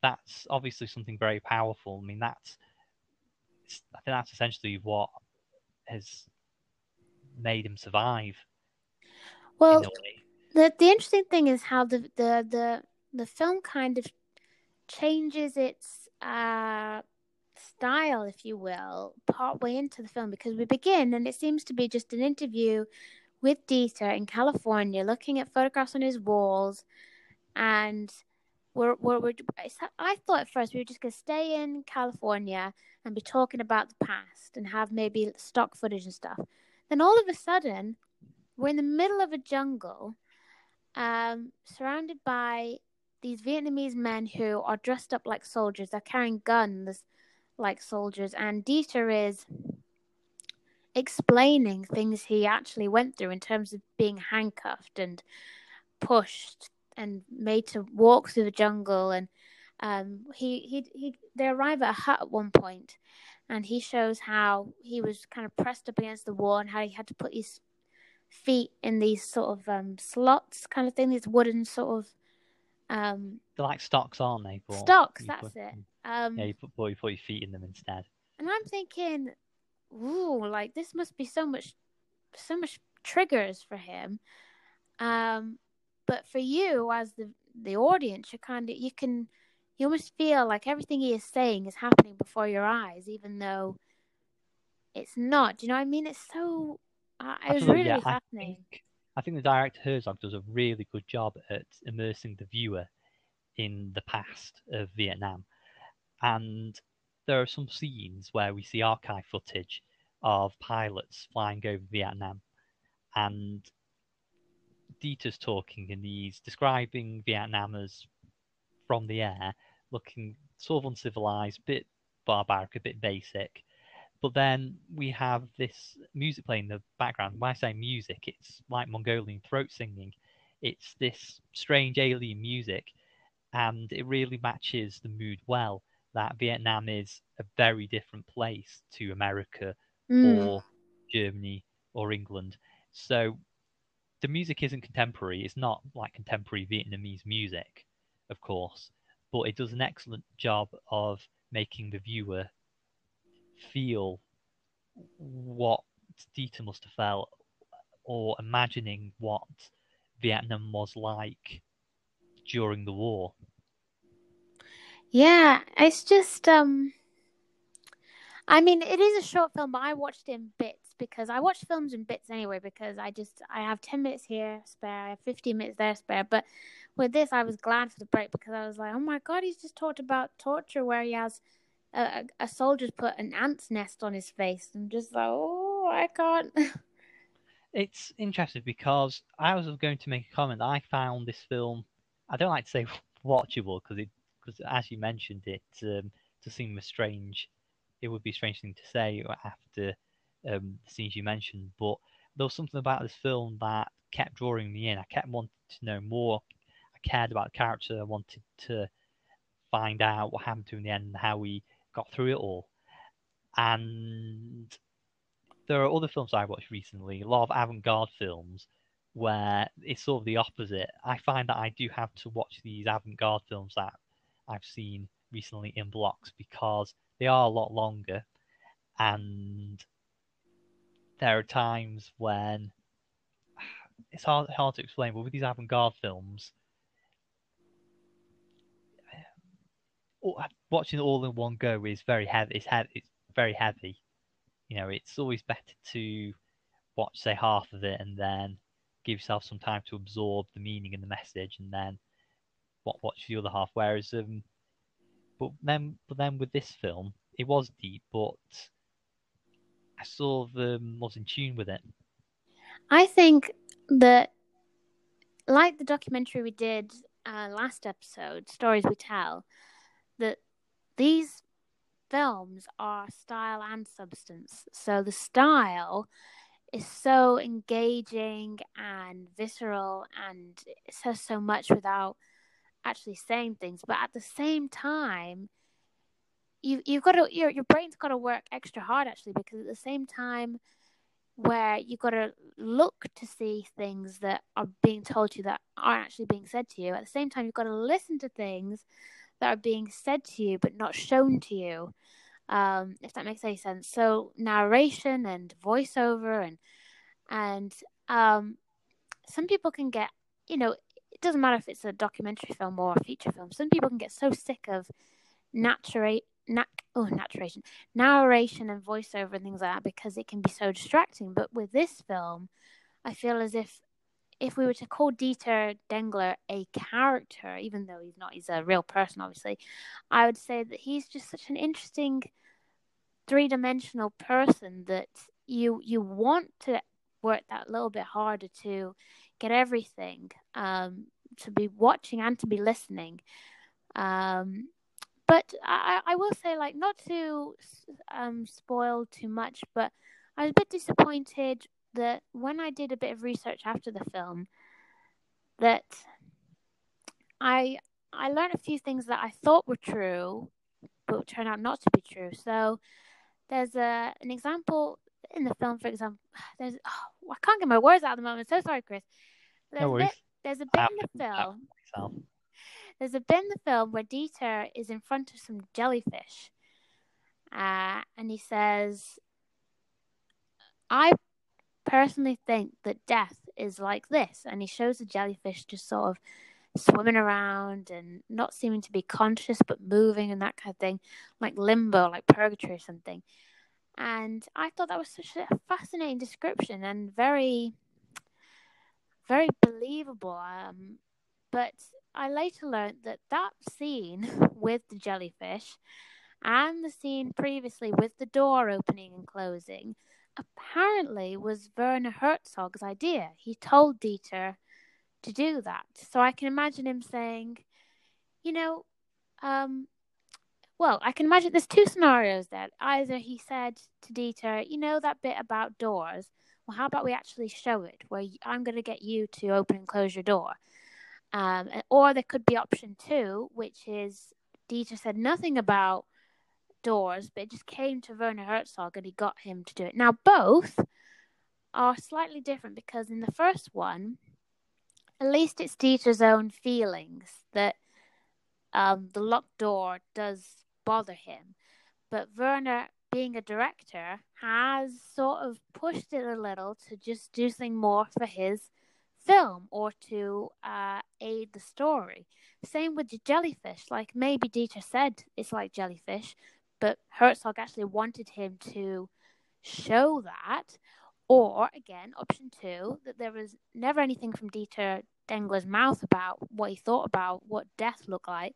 [0.00, 2.00] that's obviously something very powerful.
[2.02, 2.56] I mean, that's,
[3.94, 5.10] I think that's essentially what
[5.84, 6.24] has
[7.38, 8.36] made him survive.
[9.58, 9.82] Well,
[10.54, 12.82] the the interesting thing is how the the the,
[13.12, 14.06] the film kind of
[14.88, 17.02] changes its uh,
[17.58, 21.74] style, if you will, partway into the film because we begin and it seems to
[21.74, 22.84] be just an interview
[23.44, 26.84] with Dieter in California, looking at photographs on his walls,
[27.54, 28.10] and
[28.74, 29.32] we're, we're, we're
[29.98, 32.72] I thought at first we were just gonna stay in California
[33.04, 36.40] and be talking about the past and have maybe stock footage and stuff.
[36.88, 37.96] Then all of a sudden,
[38.56, 40.16] we're in the middle of a jungle,
[40.94, 42.76] um, surrounded by
[43.20, 45.90] these Vietnamese men who are dressed up like soldiers.
[45.90, 47.04] They're carrying guns
[47.58, 49.46] like soldiers, and Dieter is
[50.94, 55.22] explaining things he actually went through in terms of being handcuffed and
[56.00, 59.10] pushed and made to walk through the jungle.
[59.10, 59.28] And
[59.80, 62.96] um, he, he he they arrive at a hut at one point
[63.48, 66.82] and he shows how he was kind of pressed up against the wall and how
[66.82, 67.60] he had to put his
[68.28, 72.10] feet in these sort of um, slots kind of thing these wooden sort of
[72.90, 75.74] um, they're like stocks aren't they but stocks that's put, it.
[76.04, 78.04] um, yeah you put, you put your feet in them instead.
[78.38, 79.30] and i'm thinking
[79.92, 81.74] ooh like this must be so much
[82.36, 84.18] so much triggers for him.
[84.98, 85.58] Um
[86.06, 89.28] but for you as the the audience you kind of you can
[89.78, 93.76] you almost feel like everything he is saying is happening before your eyes even though
[94.94, 95.58] it's not.
[95.58, 96.06] Do you know what i mean?
[96.06, 96.78] It's so
[97.20, 98.20] uh, it was really yeah, fascinating.
[98.32, 98.84] I think,
[99.16, 102.86] I think the director herzog does a really good job at immersing the viewer
[103.56, 105.44] in the past of vietnam
[106.22, 106.78] and
[107.26, 109.82] there are some scenes where we see archive footage
[110.22, 112.40] of pilots flying over vietnam
[113.14, 113.70] and
[115.00, 118.06] Dieter's talking and he's describing Vietnam as
[118.86, 119.54] from the air,
[119.90, 121.86] looking sort of uncivilized, a bit
[122.24, 123.62] barbaric, a bit basic.
[124.24, 127.38] But then we have this music playing in the background.
[127.38, 130.14] When I say music, it's like Mongolian throat singing.
[130.62, 132.86] It's this strange alien music,
[133.52, 135.82] and it really matches the mood well.
[136.14, 139.74] That Vietnam is a very different place to America
[140.10, 140.38] mm.
[140.38, 140.64] or
[141.12, 142.56] Germany or England.
[142.92, 143.36] So
[144.22, 145.44] the music isn't contemporary.
[145.44, 147.84] It's not like contemporary Vietnamese music,
[148.30, 148.90] of course,
[149.32, 151.20] but it does an excellent job of
[151.52, 152.48] making the viewer
[153.72, 154.20] feel
[155.18, 155.80] what
[156.36, 157.30] Dieter must have felt
[158.04, 159.42] or imagining what
[160.20, 161.62] Vietnam was like
[162.50, 163.32] during the war.
[165.10, 166.92] Yeah, it's just um
[168.46, 171.40] I mean, it is a short film, but I watched it in bits because I
[171.40, 175.08] watch films in bits anyway because I just I have 10 minutes here spare, I
[175.10, 176.24] have 15 minutes there spare.
[176.28, 176.44] But
[176.96, 179.42] with this, I was glad for the break because I was like, oh my god,
[179.44, 181.40] he's just talked about torture where he has
[181.94, 184.70] a, a soldier's put an ant's nest on his face.
[184.74, 186.52] and just like, oh, I can't.
[187.74, 190.62] It's interesting because I was going to make a comment.
[190.62, 191.84] I found this film,
[192.30, 192.86] I don't like to say
[193.26, 194.08] watchable because it,
[194.40, 196.12] because as you mentioned, it um,
[196.44, 197.48] to seem a strange,
[198.00, 199.94] it would be a strange thing to say after
[200.48, 201.96] um, the scenes you mentioned, but
[202.36, 204.98] there was something about this film that kept drawing me in.
[204.98, 206.40] I kept wanting to know more.
[206.94, 207.98] I cared about the character.
[207.98, 208.88] I wanted to
[209.72, 212.36] find out what happened to him in the end and how we got through it
[212.36, 212.68] all.
[213.56, 214.66] And
[215.68, 218.66] there are other films I watched recently, a lot of avant-garde films,
[219.14, 220.90] where it's sort of the opposite.
[221.04, 223.92] I find that I do have to watch these avant-garde films that
[224.48, 228.24] I've seen recently in blocks because they are a lot longer
[228.98, 229.80] and
[231.20, 232.70] there are times when
[234.10, 236.52] it's hard hard to explain, but with these avant-garde films,
[240.70, 242.54] watching all in one go is very heavy.
[242.56, 242.88] It's heavy.
[242.94, 244.00] It's very heavy.
[244.68, 245.60] You know, it's always better
[245.92, 246.32] to
[246.96, 248.56] watch say half of it and then
[249.04, 251.98] give yourself some time to absorb the meaning and the message, and then
[252.84, 253.70] watch the other half.
[253.74, 254.42] Whereas, um,
[255.38, 258.34] but then, but then with this film, it was deep, but
[260.00, 261.80] I sort of um, was in tune with it.
[262.90, 263.52] I think
[263.88, 264.32] that,
[265.46, 266.92] like the documentary we did
[267.26, 269.44] uh, last episode, Stories We Tell,
[270.18, 270.38] that
[270.96, 271.42] these
[272.10, 274.66] films are style and substance.
[274.72, 276.06] So the style
[276.72, 282.16] is so engaging and visceral and it says so much without
[282.84, 283.82] actually saying things.
[283.86, 285.48] But at the same time,
[286.62, 289.66] you you've got to your your brain's got to work extra hard actually because at
[289.66, 290.58] the same time
[291.36, 295.60] where you've got to look to see things that are being told to you that
[295.76, 298.28] aren't actually being said to you at the same time you've got to listen to
[298.28, 298.84] things
[299.40, 301.94] that are being said to you but not shown to you
[302.48, 303.88] um, if that makes any sense.
[303.88, 306.58] So narration and voiceover and
[307.30, 307.74] and
[308.08, 308.56] um,
[309.28, 310.10] some people can get
[310.48, 313.70] you know it doesn't matter if it's a documentary film or a feature film some
[313.70, 314.86] people can get so sick of
[315.54, 317.62] naturate na- oh narration
[317.94, 321.32] narration and voiceover and things like that because it can be so distracting.
[321.32, 322.48] But with this film
[323.04, 323.80] i feel as if
[324.40, 328.64] if we were to call Dieter Dengler a character, even though he's not, he's a
[328.64, 329.58] real person, obviously,
[330.10, 332.22] I would say that he's just such an interesting
[333.26, 335.08] three dimensional person that
[335.46, 336.80] you you want to
[337.22, 338.94] work that little bit harder to
[339.38, 341.06] get everything, um,
[341.38, 343.20] to be watching and to be listening.
[343.96, 344.68] Um,
[345.26, 347.54] but I, I will say, like, not to
[348.14, 349.90] um, spoil too much, but
[350.36, 354.04] I was a bit disappointed that when I did a bit of research after the
[354.12, 354.46] film,
[355.58, 355.84] that
[357.40, 357.78] I
[358.12, 360.50] I learned a few things that I thought were true,
[361.06, 362.30] but turned out not to be true.
[362.32, 362.78] So
[363.50, 364.98] there's a an example
[365.34, 366.18] in the film, for example.
[366.58, 368.48] There's oh, I can't get my words out at the moment.
[368.48, 369.02] So sorry, Chris.
[369.70, 370.04] There's no worries.
[370.04, 371.54] A bit, there's a bit in the
[371.94, 372.24] film.
[372.98, 376.52] There's a bit in the film where Dieter is in front of some jellyfish,
[377.52, 379.18] uh, and he says,
[380.88, 381.12] "I
[381.84, 384.42] personally think that death is like this.
[384.44, 386.16] And he shows the jellyfish just sort of
[386.76, 391.00] swimming around and not seeming to be conscious but moving and that kind of thing,
[391.40, 393.22] like limbo, like purgatory or something.
[393.96, 397.74] And I thought that was such a fascinating description and very,
[399.28, 400.30] very believable.
[400.36, 400.98] Um,
[401.52, 401.74] but
[402.14, 405.76] I later learned that that scene with the jellyfish
[406.42, 409.94] and the scene previously with the door opening and closing
[410.36, 413.30] apparently was Werner Herzog's idea.
[413.36, 414.56] He told Dieter
[415.22, 415.84] to do that.
[415.94, 417.58] So I can imagine him saying,
[418.42, 418.84] you know,
[419.42, 419.86] um,
[420.78, 422.68] well, I can imagine there's two scenarios there.
[422.80, 426.26] Either he said to Dieter, you know, that bit about doors.
[426.66, 429.76] Well, how about we actually show it where I'm going to get you to open
[429.76, 430.52] and close your door?
[431.32, 434.32] Um, or there could be option two, which is
[434.68, 436.06] Dieter said nothing about
[436.84, 439.96] doors, but it just came to Werner Herzog and he got him to do it.
[439.96, 440.78] Now, both
[441.72, 444.18] are slightly different because in the first one,
[445.20, 447.74] at least it's Dieter's own feelings that
[448.72, 450.44] um, the locked door does
[450.84, 451.54] bother him.
[452.10, 457.48] But Werner, being a director, has sort of pushed it a little to just do
[457.48, 458.70] something more for his
[459.24, 462.26] film or to uh, aid the story.
[462.64, 463.86] Same with the jellyfish.
[463.90, 466.36] Like maybe Dieter said it's like jellyfish,
[466.84, 469.08] but Herzog actually wanted him to
[469.62, 470.64] show that.
[471.28, 476.68] Or again, option two, that there was never anything from Dieter Dengler's mouth about what
[476.68, 478.54] he thought about what death looked like.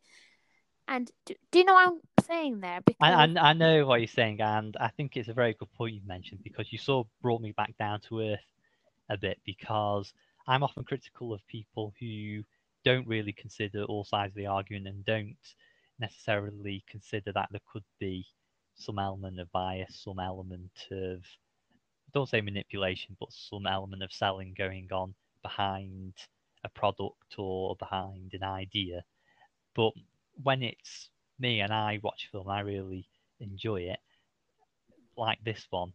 [0.87, 2.81] And do, do you know what I'm saying there?
[2.85, 2.99] Because...
[3.01, 5.95] I, I, I know what you're saying, and I think it's a very good point
[5.95, 8.45] you've mentioned because you sort of brought me back down to earth
[9.09, 10.13] a bit because
[10.47, 12.43] I'm often critical of people who
[12.85, 15.35] don't really consider all sides of the argument and don't
[15.99, 18.25] necessarily consider that there could be
[18.75, 21.23] some element of bias, some element of
[22.13, 26.13] don't say manipulation, but some element of selling going on behind
[26.63, 29.03] a product or behind an idea.
[29.75, 29.91] But
[30.41, 31.09] when it's
[31.39, 33.07] me and I watch film, I really
[33.39, 33.99] enjoy it,
[35.15, 35.93] like this one,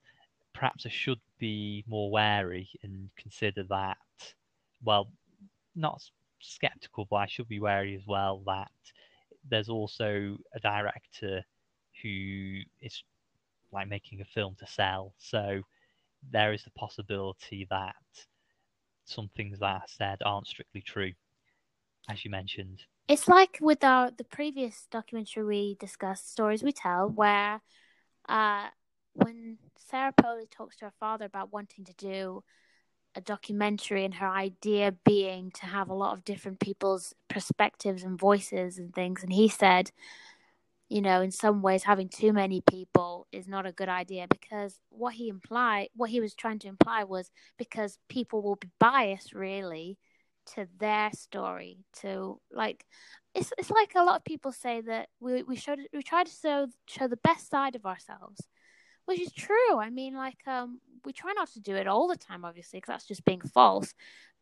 [0.53, 3.97] perhaps I should be more wary and consider that,
[4.85, 5.09] well,
[5.75, 6.03] not
[6.41, 8.71] skeptical, but I should be wary as well that
[9.49, 11.43] there's also a director
[12.03, 13.03] who is
[13.73, 15.15] like making a film to sell.
[15.19, 15.63] So
[16.31, 17.95] there is the possibility that
[19.05, 21.13] some things that are said aren't strictly true,
[22.09, 22.83] as you mentioned.
[23.07, 27.61] It's like with our the previous documentary we discussed, Stories We Tell, where
[28.29, 28.69] uh,
[29.13, 32.43] when Sarah Polley talks to her father about wanting to do
[33.15, 38.19] a documentary and her idea being to have a lot of different people's perspectives and
[38.19, 39.23] voices and things.
[39.23, 39.91] And he said
[40.89, 44.79] you know in some ways having too many people is not a good idea because
[44.91, 49.33] what he implied what he was trying to imply was because people will be biased
[49.33, 49.99] really
[50.55, 52.85] to their story to like
[53.35, 56.31] it's it's like a lot of people say that we we should we try to
[56.31, 58.41] show show the best side of ourselves
[59.07, 59.79] which is true.
[59.79, 62.93] I mean, like, um, we try not to do it all the time, obviously, because
[62.93, 63.95] that's just being false.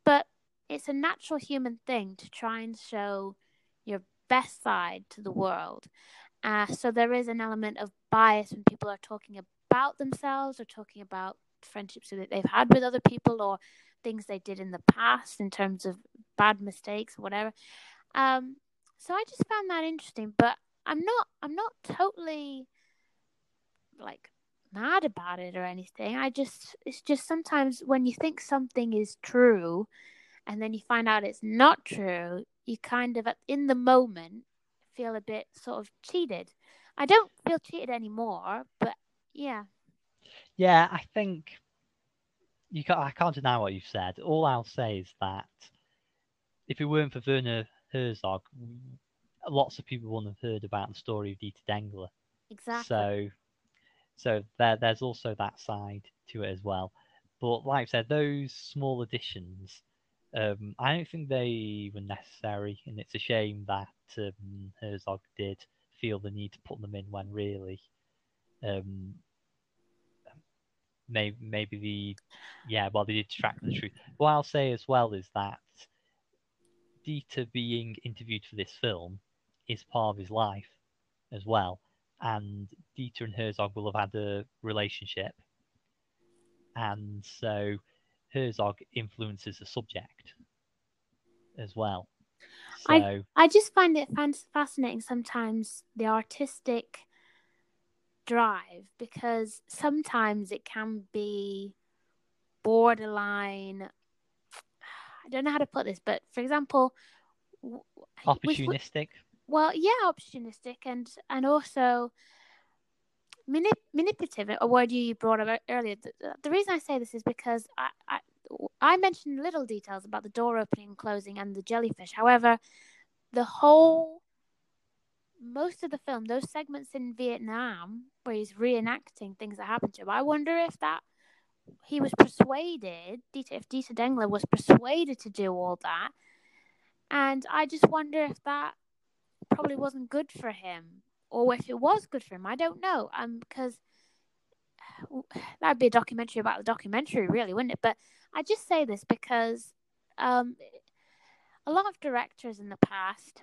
[0.05, 0.27] But
[0.69, 3.37] it's a natural human thing to try and show
[3.85, 5.87] your best side to the world.
[6.43, 9.39] Uh, so there is an element of bias when people are talking
[9.71, 13.59] about themselves or talking about friendships that they've had with other people or
[14.03, 15.97] things they did in the past in terms of
[16.37, 17.53] bad mistakes or whatever.
[18.15, 18.57] Um,
[18.99, 22.67] so I just found that interesting, but I'm not I'm not totally
[23.99, 24.32] like
[24.73, 26.17] mad about it or anything.
[26.17, 29.87] I just, it's just sometimes when you think something is true
[30.47, 34.45] and then you find out it's not true, you kind of, in the moment,
[34.95, 36.51] feel a bit sort of cheated.
[36.97, 38.95] I don't feel cheated anymore, but
[39.33, 39.65] yeah.
[40.57, 41.53] Yeah, I think
[42.71, 44.19] you can't, I can't deny what you've said.
[44.19, 45.47] All I'll say is that
[46.69, 48.43] if it weren't for Werner Herzog,
[49.49, 52.09] lots of people wouldn't have heard about the story of Dieter Dengler.
[52.51, 52.85] Exactly.
[52.87, 53.29] So,
[54.17, 56.93] so there, there's also that side to it as well.
[57.41, 59.83] But like I said, those small additions,
[60.37, 65.59] um, I don't think they were necessary, and it's a shame that um, Herzog did
[66.01, 67.81] feel the need to put them in when really,
[68.67, 69.15] um,
[71.09, 72.17] maybe maybe the
[72.69, 73.93] yeah, well they did track the truth.
[74.17, 75.59] What I'll say as well is that
[77.07, 79.21] Dieter being interviewed for this film
[79.69, 80.71] is part of his life
[81.33, 81.81] as well,
[82.23, 85.33] and Dieter and Herzog will have had a relationship,
[86.77, 87.77] and so
[88.33, 90.35] Herzog influences the subject
[91.59, 92.09] as well.
[92.81, 94.09] So I just find it
[94.53, 97.01] fascinating sometimes the artistic
[98.27, 101.75] drive because sometimes it can be
[102.63, 103.89] borderline.
[105.25, 106.95] I don't know how to put this, but for example,
[108.27, 109.09] opportunistic.
[109.53, 112.11] Well, yeah, opportunistic and and also
[113.49, 114.57] manip- manipulative.
[114.61, 115.97] A word you brought up earlier.
[116.03, 118.19] The, the reason I say this is because I, I
[118.81, 122.13] I mentioned little details about the door opening and closing and the jellyfish.
[122.15, 122.59] However,
[123.35, 124.23] the whole
[125.45, 130.03] most of the film, those segments in Vietnam where he's reenacting things that happened to
[130.03, 131.01] him, I wonder if that
[131.85, 136.11] he was persuaded, Dieter, if Dieter Dengler was persuaded to do all that.
[137.11, 138.73] And I just wonder if that
[139.55, 142.47] probably wasn't good for him, or if it was good for him.
[142.47, 143.11] I don't know.
[143.17, 143.79] Um, because
[145.61, 147.81] that'd be a documentary about the documentary, really, wouldn't it?
[147.83, 147.97] But
[148.35, 149.73] I just say this because
[150.19, 150.57] um,
[151.67, 153.43] a lot of directors in the past,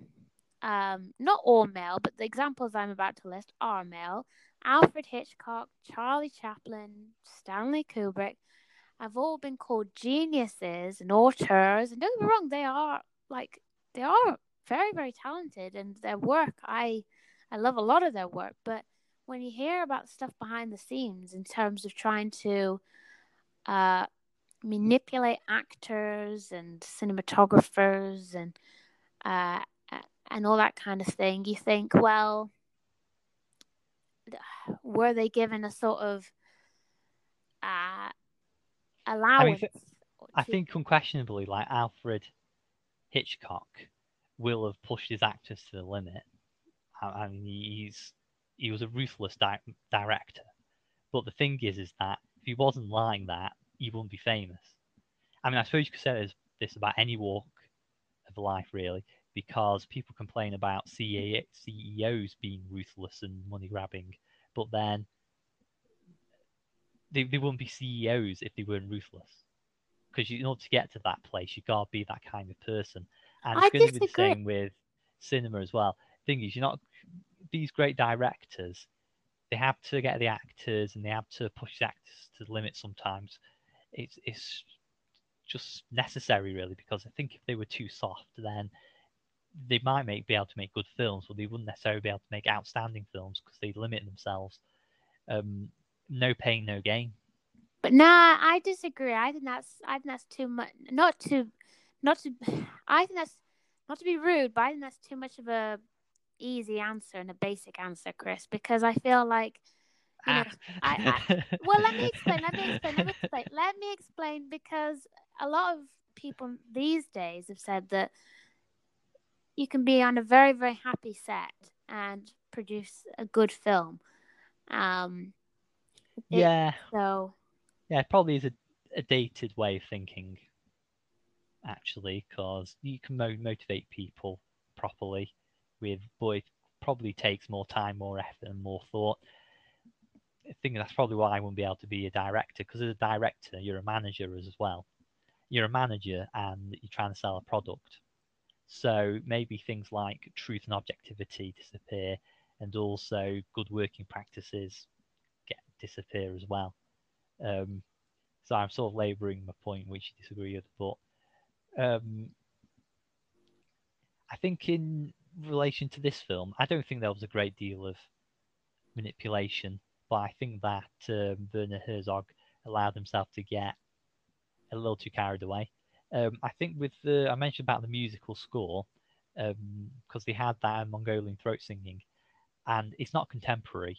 [0.62, 4.26] um, not all male, but the examples I'm about to list are male.
[4.66, 8.36] Alfred Hitchcock, Charlie Chaplin, Stanley Kubrick
[9.00, 11.92] have all been called geniuses and auteurs.
[11.92, 13.62] And don't get me wrong, they are like
[13.94, 14.38] they are
[14.70, 17.04] very, very talented, and their work I
[17.52, 18.56] I love a lot of their work.
[18.64, 18.86] But
[19.26, 22.80] when you hear about stuff behind the scenes in terms of trying to
[23.66, 24.06] uh,
[24.64, 28.58] manipulate actors and cinematographers and
[29.26, 29.60] uh,
[30.32, 32.52] and all that kind of thing, you think, well,
[34.84, 36.32] were they given a sort of
[37.64, 38.10] uh,
[39.08, 39.64] allowance?
[40.36, 42.24] I to- think unquestionably, like Alfred
[43.10, 43.68] Hitchcock
[44.40, 46.24] will have pushed his actors to the limit.
[47.02, 48.14] I, I mean, he's
[48.58, 49.60] he was a ruthless di-
[49.92, 50.42] director.
[51.12, 54.60] But the thing is, is that if he wasn't like that, he wouldn't be famous.
[55.44, 56.28] I mean, I suppose you could say
[56.60, 57.46] this, about any walk
[58.28, 64.14] of life, really, because people complain about CEOs being ruthless and money grabbing,
[64.56, 65.06] but then
[67.12, 69.46] they, they wouldn't be CEOs if they weren't ruthless.
[70.12, 73.08] Because in order to get to that place, you gotta be that kind of person,
[73.44, 74.14] and I it's going to be the disagree.
[74.16, 74.72] same with
[75.20, 75.96] cinema as well.
[76.26, 76.80] Thing is, you're not
[77.52, 78.88] these great directors.
[79.52, 82.54] They have to get the actors, and they have to push the actors to the
[82.54, 82.76] limit.
[82.76, 83.40] Sometimes,
[83.94, 84.64] it's it's
[85.48, 88.70] just necessary, really, because I think if they were too soft, then
[89.68, 92.20] they might make be able to make good films, but they wouldn't necessarily be able
[92.20, 94.60] to make outstanding films because they limit themselves.
[95.28, 95.70] Um,
[96.10, 97.14] no pain, no gain.
[97.82, 99.14] But nah, I disagree.
[99.14, 100.70] I think that's I think that's too much.
[100.92, 101.48] Not to,
[102.02, 102.32] not to.
[102.88, 103.36] I think that's
[103.88, 105.80] not to be rude, but I think that's too much of a
[106.40, 108.48] easy answer and a basic answer, Chris.
[108.50, 109.60] Because I feel like,
[110.26, 110.44] you know,
[110.82, 111.22] I-
[111.66, 112.42] well, let me explain.
[112.42, 112.96] Let me explain.
[112.96, 113.46] Let me explain.
[113.52, 114.98] Let me explain because
[115.42, 115.82] a lot of
[116.16, 118.12] people these days have said that
[119.56, 121.52] you can be on a very very happy set
[121.88, 124.00] and produce a good film.
[124.72, 125.34] Um.
[126.30, 127.34] yeah, So
[127.90, 128.52] yeah, it probably is a,
[128.96, 130.38] a dated way of thinking,
[131.66, 134.40] actually, because you can mo- motivate people
[134.78, 135.34] properly
[135.82, 136.44] with, but it
[136.82, 139.18] probably takes more time, more effort, and more thought.
[140.50, 142.90] I think that's probably why I wouldn't be able to be a director, because as
[142.90, 144.86] a director, you're a manager as well.
[145.50, 148.00] You're a manager and you're trying to sell a product.
[148.68, 152.18] So maybe things like truth and objectivity disappear,
[152.62, 154.88] and also good working practices
[155.48, 156.74] get disappear as well.
[157.44, 157.82] Um,
[158.46, 160.96] so I'm sort of labouring my point, which you disagree with, but
[161.80, 162.30] um,
[164.32, 165.14] I think in
[165.46, 167.96] relation to this film, I don't think there was a great deal of
[168.96, 172.26] manipulation, but I think that um, Werner Herzog
[172.66, 173.74] allowed himself to get
[174.72, 175.72] a little too carried away.
[176.14, 178.86] Um, I think with the I mentioned about the musical score
[179.36, 182.02] because they had that Mongolian throat singing,
[182.68, 183.98] and it's not contemporary.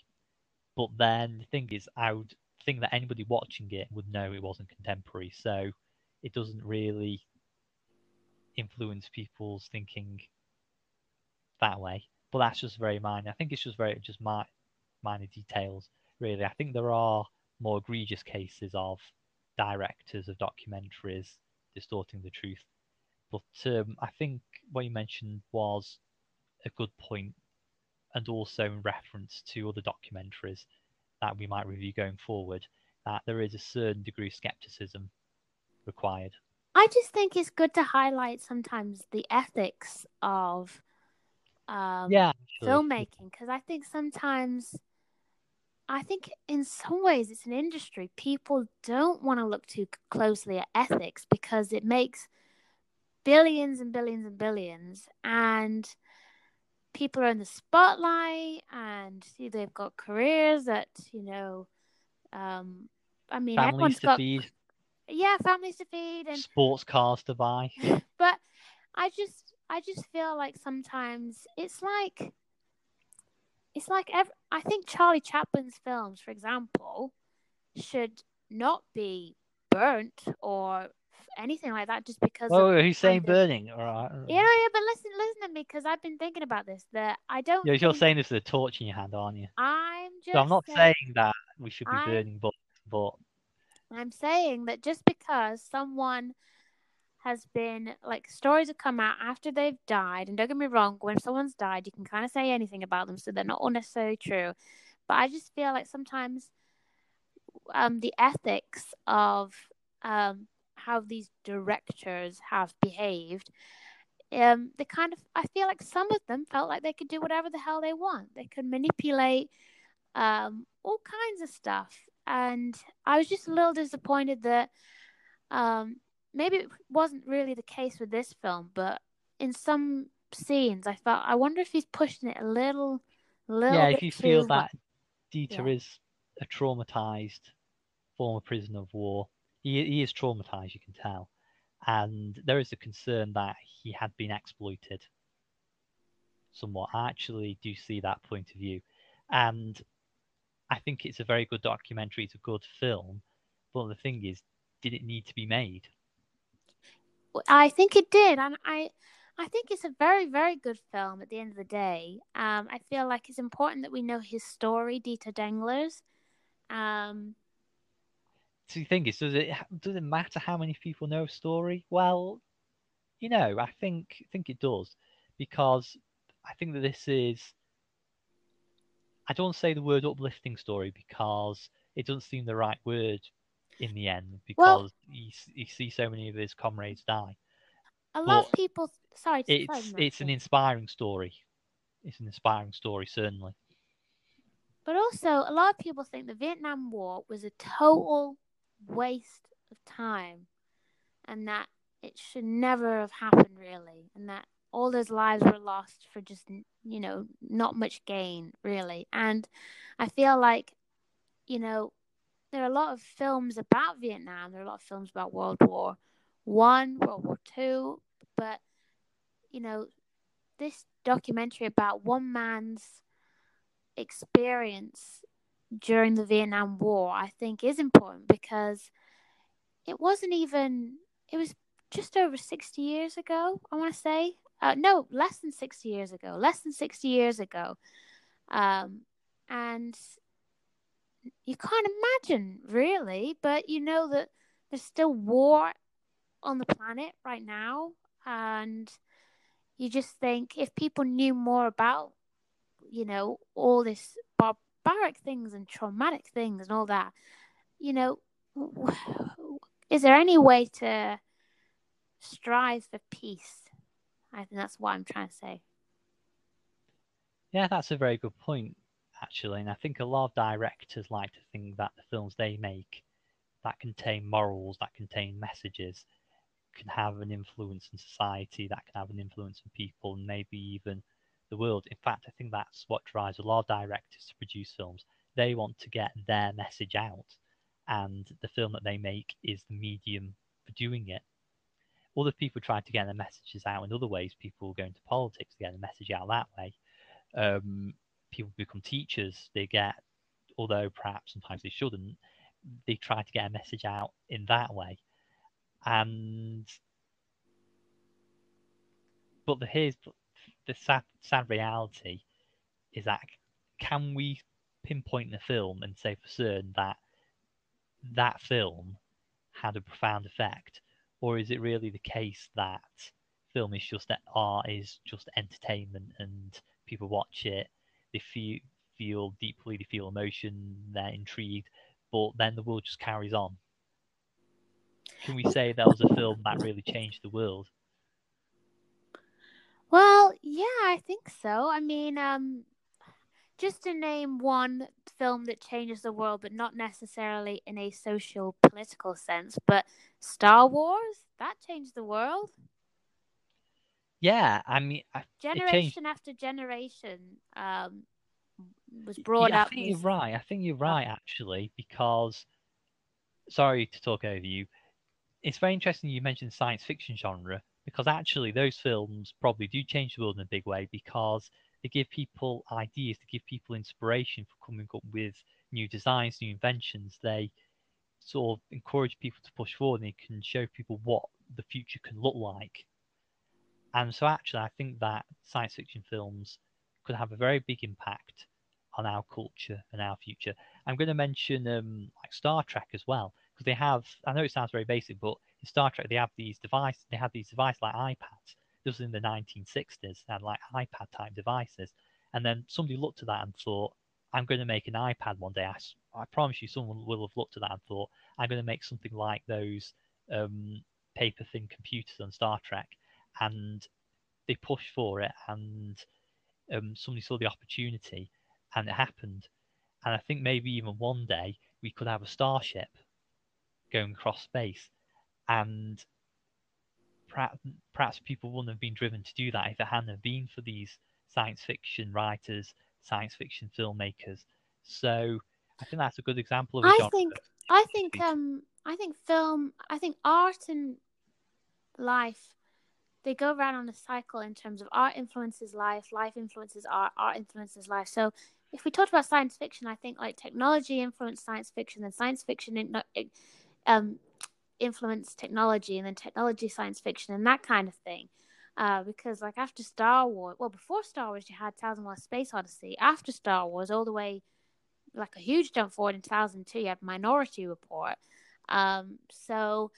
[0.76, 2.34] But then the thing is, I would
[2.66, 5.32] think that anybody watching it would know it wasn't contemporary.
[5.34, 5.70] So
[6.22, 7.22] it doesn't really
[8.56, 10.20] influence people's thinking
[11.60, 12.04] that way.
[12.32, 13.30] But that's just very minor.
[13.30, 14.44] I think it's just very just my
[15.02, 15.88] minor details,
[16.20, 16.44] really.
[16.44, 17.24] I think there are
[17.60, 18.98] more egregious cases of
[19.58, 21.28] directors of documentaries
[21.74, 22.64] distorting the truth.
[23.30, 24.40] But um, I think
[24.72, 25.98] what you mentioned was
[26.64, 27.34] a good point,
[28.14, 30.64] and also in reference to other documentaries
[31.20, 32.66] that we might review going forward,
[33.06, 35.10] that there is a certain degree of skepticism
[35.86, 36.32] required.
[36.74, 40.80] I just think it's good to highlight sometimes the ethics of
[41.68, 44.76] um, yeah, filmmaking because I think sometimes,
[45.88, 48.10] I think in some ways it's an industry.
[48.16, 52.28] People don't want to look too closely at ethics because it makes
[53.24, 55.88] billions and billions and billions, and
[56.92, 61.66] people are in the spotlight and they've got careers that you know.
[62.32, 62.88] Um,
[63.30, 64.50] I mean, Families everyone's got feed,
[65.10, 67.70] yeah, families to feed, and sports cars to buy.
[68.18, 68.38] but
[68.94, 72.32] I just I just feel like sometimes it's like
[73.74, 77.12] it's like every, I think Charlie Chaplin's films, for example,
[77.76, 79.36] should not be
[79.70, 80.88] burnt or
[81.38, 83.70] anything like that just because Oh, who's saying burning?
[83.70, 84.10] All right.
[84.12, 87.18] you know yeah but listen listen to me because I've been thinking about this that
[87.28, 89.46] I don't Yeah, you're saying this with a torch in your hand, aren't you?
[89.56, 92.56] I'm just So I'm not saying, saying that we should be I- burning books,
[92.90, 93.12] but
[93.98, 96.32] I'm saying that just because someone
[97.24, 100.96] has been like stories have come out after they've died, and don't get me wrong,
[101.00, 103.70] when someone's died, you can kind of say anything about them, so they're not all
[103.70, 104.52] necessarily true.
[105.08, 106.48] But I just feel like sometimes
[107.74, 109.52] um, the ethics of
[110.02, 113.50] um, how these directors have behaved,
[114.32, 117.20] um, they kind of, I feel like some of them felt like they could do
[117.20, 118.34] whatever the hell they want.
[118.34, 119.50] They could manipulate
[120.14, 121.94] um, all kinds of stuff.
[122.26, 124.70] And I was just a little disappointed that
[125.50, 125.96] um,
[126.32, 129.00] maybe it wasn't really the case with this film, but
[129.38, 133.02] in some scenes, I felt I wonder if he's pushing it a little,
[133.48, 134.70] little yeah, if you feel that
[135.34, 135.74] Dieter Yeah.
[135.76, 135.98] is
[136.40, 137.40] a traumatized
[138.16, 139.28] former prisoner of war,
[139.62, 141.28] he, he is traumatized, you can tell.
[141.86, 145.02] And there is a concern that he had been exploited
[146.52, 146.90] somewhat.
[146.92, 148.80] I actually do see that point of view.
[149.30, 149.80] And
[150.70, 153.22] I think it's a very good documentary, it's a good film.
[153.74, 154.40] But the thing is,
[154.82, 155.88] did it need to be made?
[157.48, 158.90] I think it did, and I,
[159.38, 161.22] I think it's a very, very good film.
[161.22, 164.18] At the end of the day, um, I feel like it's important that we know
[164.20, 166.02] his story, Dieter Dengler's.
[166.68, 167.34] Um,
[168.68, 169.50] So the thing is, does it
[169.80, 171.84] does it matter how many people know a story?
[171.90, 172.40] Well,
[173.20, 174.96] you know, I think think it does
[175.38, 175.96] because
[176.44, 177.40] I think that this is.
[179.30, 183.20] I don't say the word uplifting story because it doesn't seem the right word
[183.78, 187.36] in the end because you, see so many of his comrades die.
[188.16, 188.90] a lot of people.
[189.14, 191.32] Sorry, sorry, It's it's an inspiring story.
[192.02, 193.52] It's an inspiring story, certainly.
[194.84, 198.36] But also, a lot of people think the Vietnam War was a total
[198.88, 200.48] waste of time
[201.28, 201.66] and that
[202.02, 206.48] it should never have happened, really, and that all those lives were lost for just,
[206.84, 209.06] you know, not much gain, really.
[209.12, 209.48] And
[209.98, 210.72] I feel like,
[211.46, 211.92] you know,
[212.52, 215.34] there are a lot of films about Vietnam, there are a lot of films about
[215.34, 215.96] World War
[216.44, 218.00] One, World War Two,
[218.36, 218.60] but,
[219.50, 219.86] you know,
[220.58, 223.02] this documentary about one man's
[223.96, 225.22] experience
[225.76, 228.90] during the Vietnam War, I think, is important because
[229.86, 230.94] it wasn't even,
[231.32, 231.54] it was
[231.90, 234.34] just over 60 years ago, I want to say.
[234.62, 237.76] Uh, no, less than 60 years ago, less than 60 years ago.
[238.50, 239.02] Um,
[239.48, 239.96] and
[241.46, 241.88] you can't
[242.26, 244.28] imagine, really, but you know that
[244.70, 245.72] there's still war
[246.42, 247.92] on the planet right now.
[248.26, 248.90] And
[249.78, 252.12] you just think if people knew more about
[252.90, 257.12] you know, all this barbaric things and traumatic things and all that,
[257.78, 258.18] you know,
[259.88, 261.18] is there any way to
[262.20, 263.59] strive for peace?
[264.32, 265.62] I think that's what I'm trying to say.
[267.52, 268.76] Yeah, that's a very good point,
[269.22, 269.60] actually.
[269.60, 273.02] And I think a lot of directors like to think that the films they make
[273.64, 276.04] that contain morals, that contain messages,
[276.76, 280.56] can have an influence in society, that can have an influence on people, and maybe
[280.56, 281.02] even
[281.50, 281.84] the world.
[281.90, 285.04] In fact, I think that's what drives a lot of directors to produce films.
[285.36, 287.26] They want to get their message out,
[287.88, 291.22] and the film that they make is the medium for doing it.
[292.18, 294.34] Other people try to get their messages out in other ways.
[294.38, 296.72] People go into politics to get the message out that way.
[297.34, 297.94] Um,
[298.32, 299.50] people become teachers.
[299.54, 299.94] They get,
[300.58, 302.16] although perhaps sometimes they shouldn't,
[302.86, 304.98] they try to get a message out in that way.
[305.86, 306.66] And
[309.46, 309.96] but the here's
[310.66, 312.20] the sad sad reality
[312.92, 313.20] is that
[313.80, 314.40] can we
[314.84, 316.96] pinpoint the film and say for certain that
[318.14, 318.96] that film
[319.52, 320.80] had a profound effect,
[321.20, 322.80] or is it really the case that
[323.52, 327.68] film is just that art is just entertainment and people watch it,
[328.12, 328.58] they feel
[328.96, 331.68] feel deeply, they feel emotion, they're intrigued,
[332.12, 333.56] but then the world just carries on.
[335.24, 337.66] Can we say that was a film that really changed the world?
[339.90, 341.70] Well, yeah, I think so.
[341.70, 342.64] I mean, um,
[343.60, 344.88] just to name one
[345.18, 349.84] film that changes the world, but not necessarily in a social political sense, but
[350.18, 352.50] Star Wars that changed the world.
[354.20, 355.02] Yeah, I mean,
[355.40, 357.18] generation after generation
[357.56, 358.02] um,
[359.06, 359.68] was brought yeah, up.
[359.68, 360.34] I think you're right.
[360.34, 362.46] I think you're right actually, because
[363.48, 364.66] sorry to talk over you.
[365.42, 370.16] It's very interesting you mentioned science fiction genre because actually those films probably do change
[370.16, 371.50] the world in a big way because
[371.82, 375.34] they give people ideas, they give people inspiration for coming up with
[375.72, 377.18] new designs, new inventions.
[377.22, 377.50] They
[378.20, 381.22] sort of encourage people to push forward and they can show people what
[381.56, 382.84] the future can look like.
[383.94, 386.58] And so actually I think that science fiction films
[387.04, 388.46] could have a very big impact
[388.98, 390.54] on our culture and our future.
[390.86, 394.04] I'm going to mention um, like Star Trek as well because they have.
[394.26, 397.04] I know it sounds very basic, but in Star Trek they have these devices.
[397.10, 398.54] They have these devices like iPads.
[398.84, 400.24] This was in the 1960s.
[400.28, 401.92] and like iPad type devices,
[402.34, 403.94] and then somebody looked at that and thought,
[404.32, 405.76] "I'm going to make an iPad one day." I,
[406.14, 408.84] I promise you, someone will have looked at that and thought, "I'm going to make
[408.84, 409.94] something like those
[410.32, 410.84] um,
[411.16, 412.88] paper thin computers on Star Trek,"
[413.40, 413.86] and
[414.48, 415.98] they pushed for it, and
[416.72, 418.30] um, somebody saw the opportunity
[418.74, 419.48] and it happened.
[420.04, 422.88] And I think maybe even one day we could have a starship
[423.92, 424.90] going across space,
[425.48, 426.04] and
[427.30, 427.58] perhaps,
[427.94, 430.98] perhaps people wouldn't have been driven to do that if it hadn't been for these
[431.28, 434.44] science fiction writers, science fiction filmmakers.
[434.82, 435.38] So
[435.80, 436.86] I think that's a good example of.
[436.86, 437.34] I think
[437.68, 440.96] I think um I think film I think art and
[441.98, 442.54] life
[443.24, 447.12] they go around on a cycle in terms of art influences life, life influences art,
[447.18, 448.08] art influences life.
[448.08, 448.32] So
[448.72, 452.42] if we talked about science fiction, I think like technology influenced science fiction, then science
[452.42, 453.02] fiction in,
[453.86, 454.18] um,
[454.80, 458.28] influenced technology, and then technology science fiction, and that kind of thing.
[458.76, 462.54] Uh, because like after Star Wars, well, before Star Wars, you had Thousand Miles Space
[462.54, 462.96] Odyssey.
[462.98, 464.42] After Star Wars, all the way
[465.14, 468.16] like a huge jump forward in 2002, you had Minority Report.
[468.68, 469.90] Um, so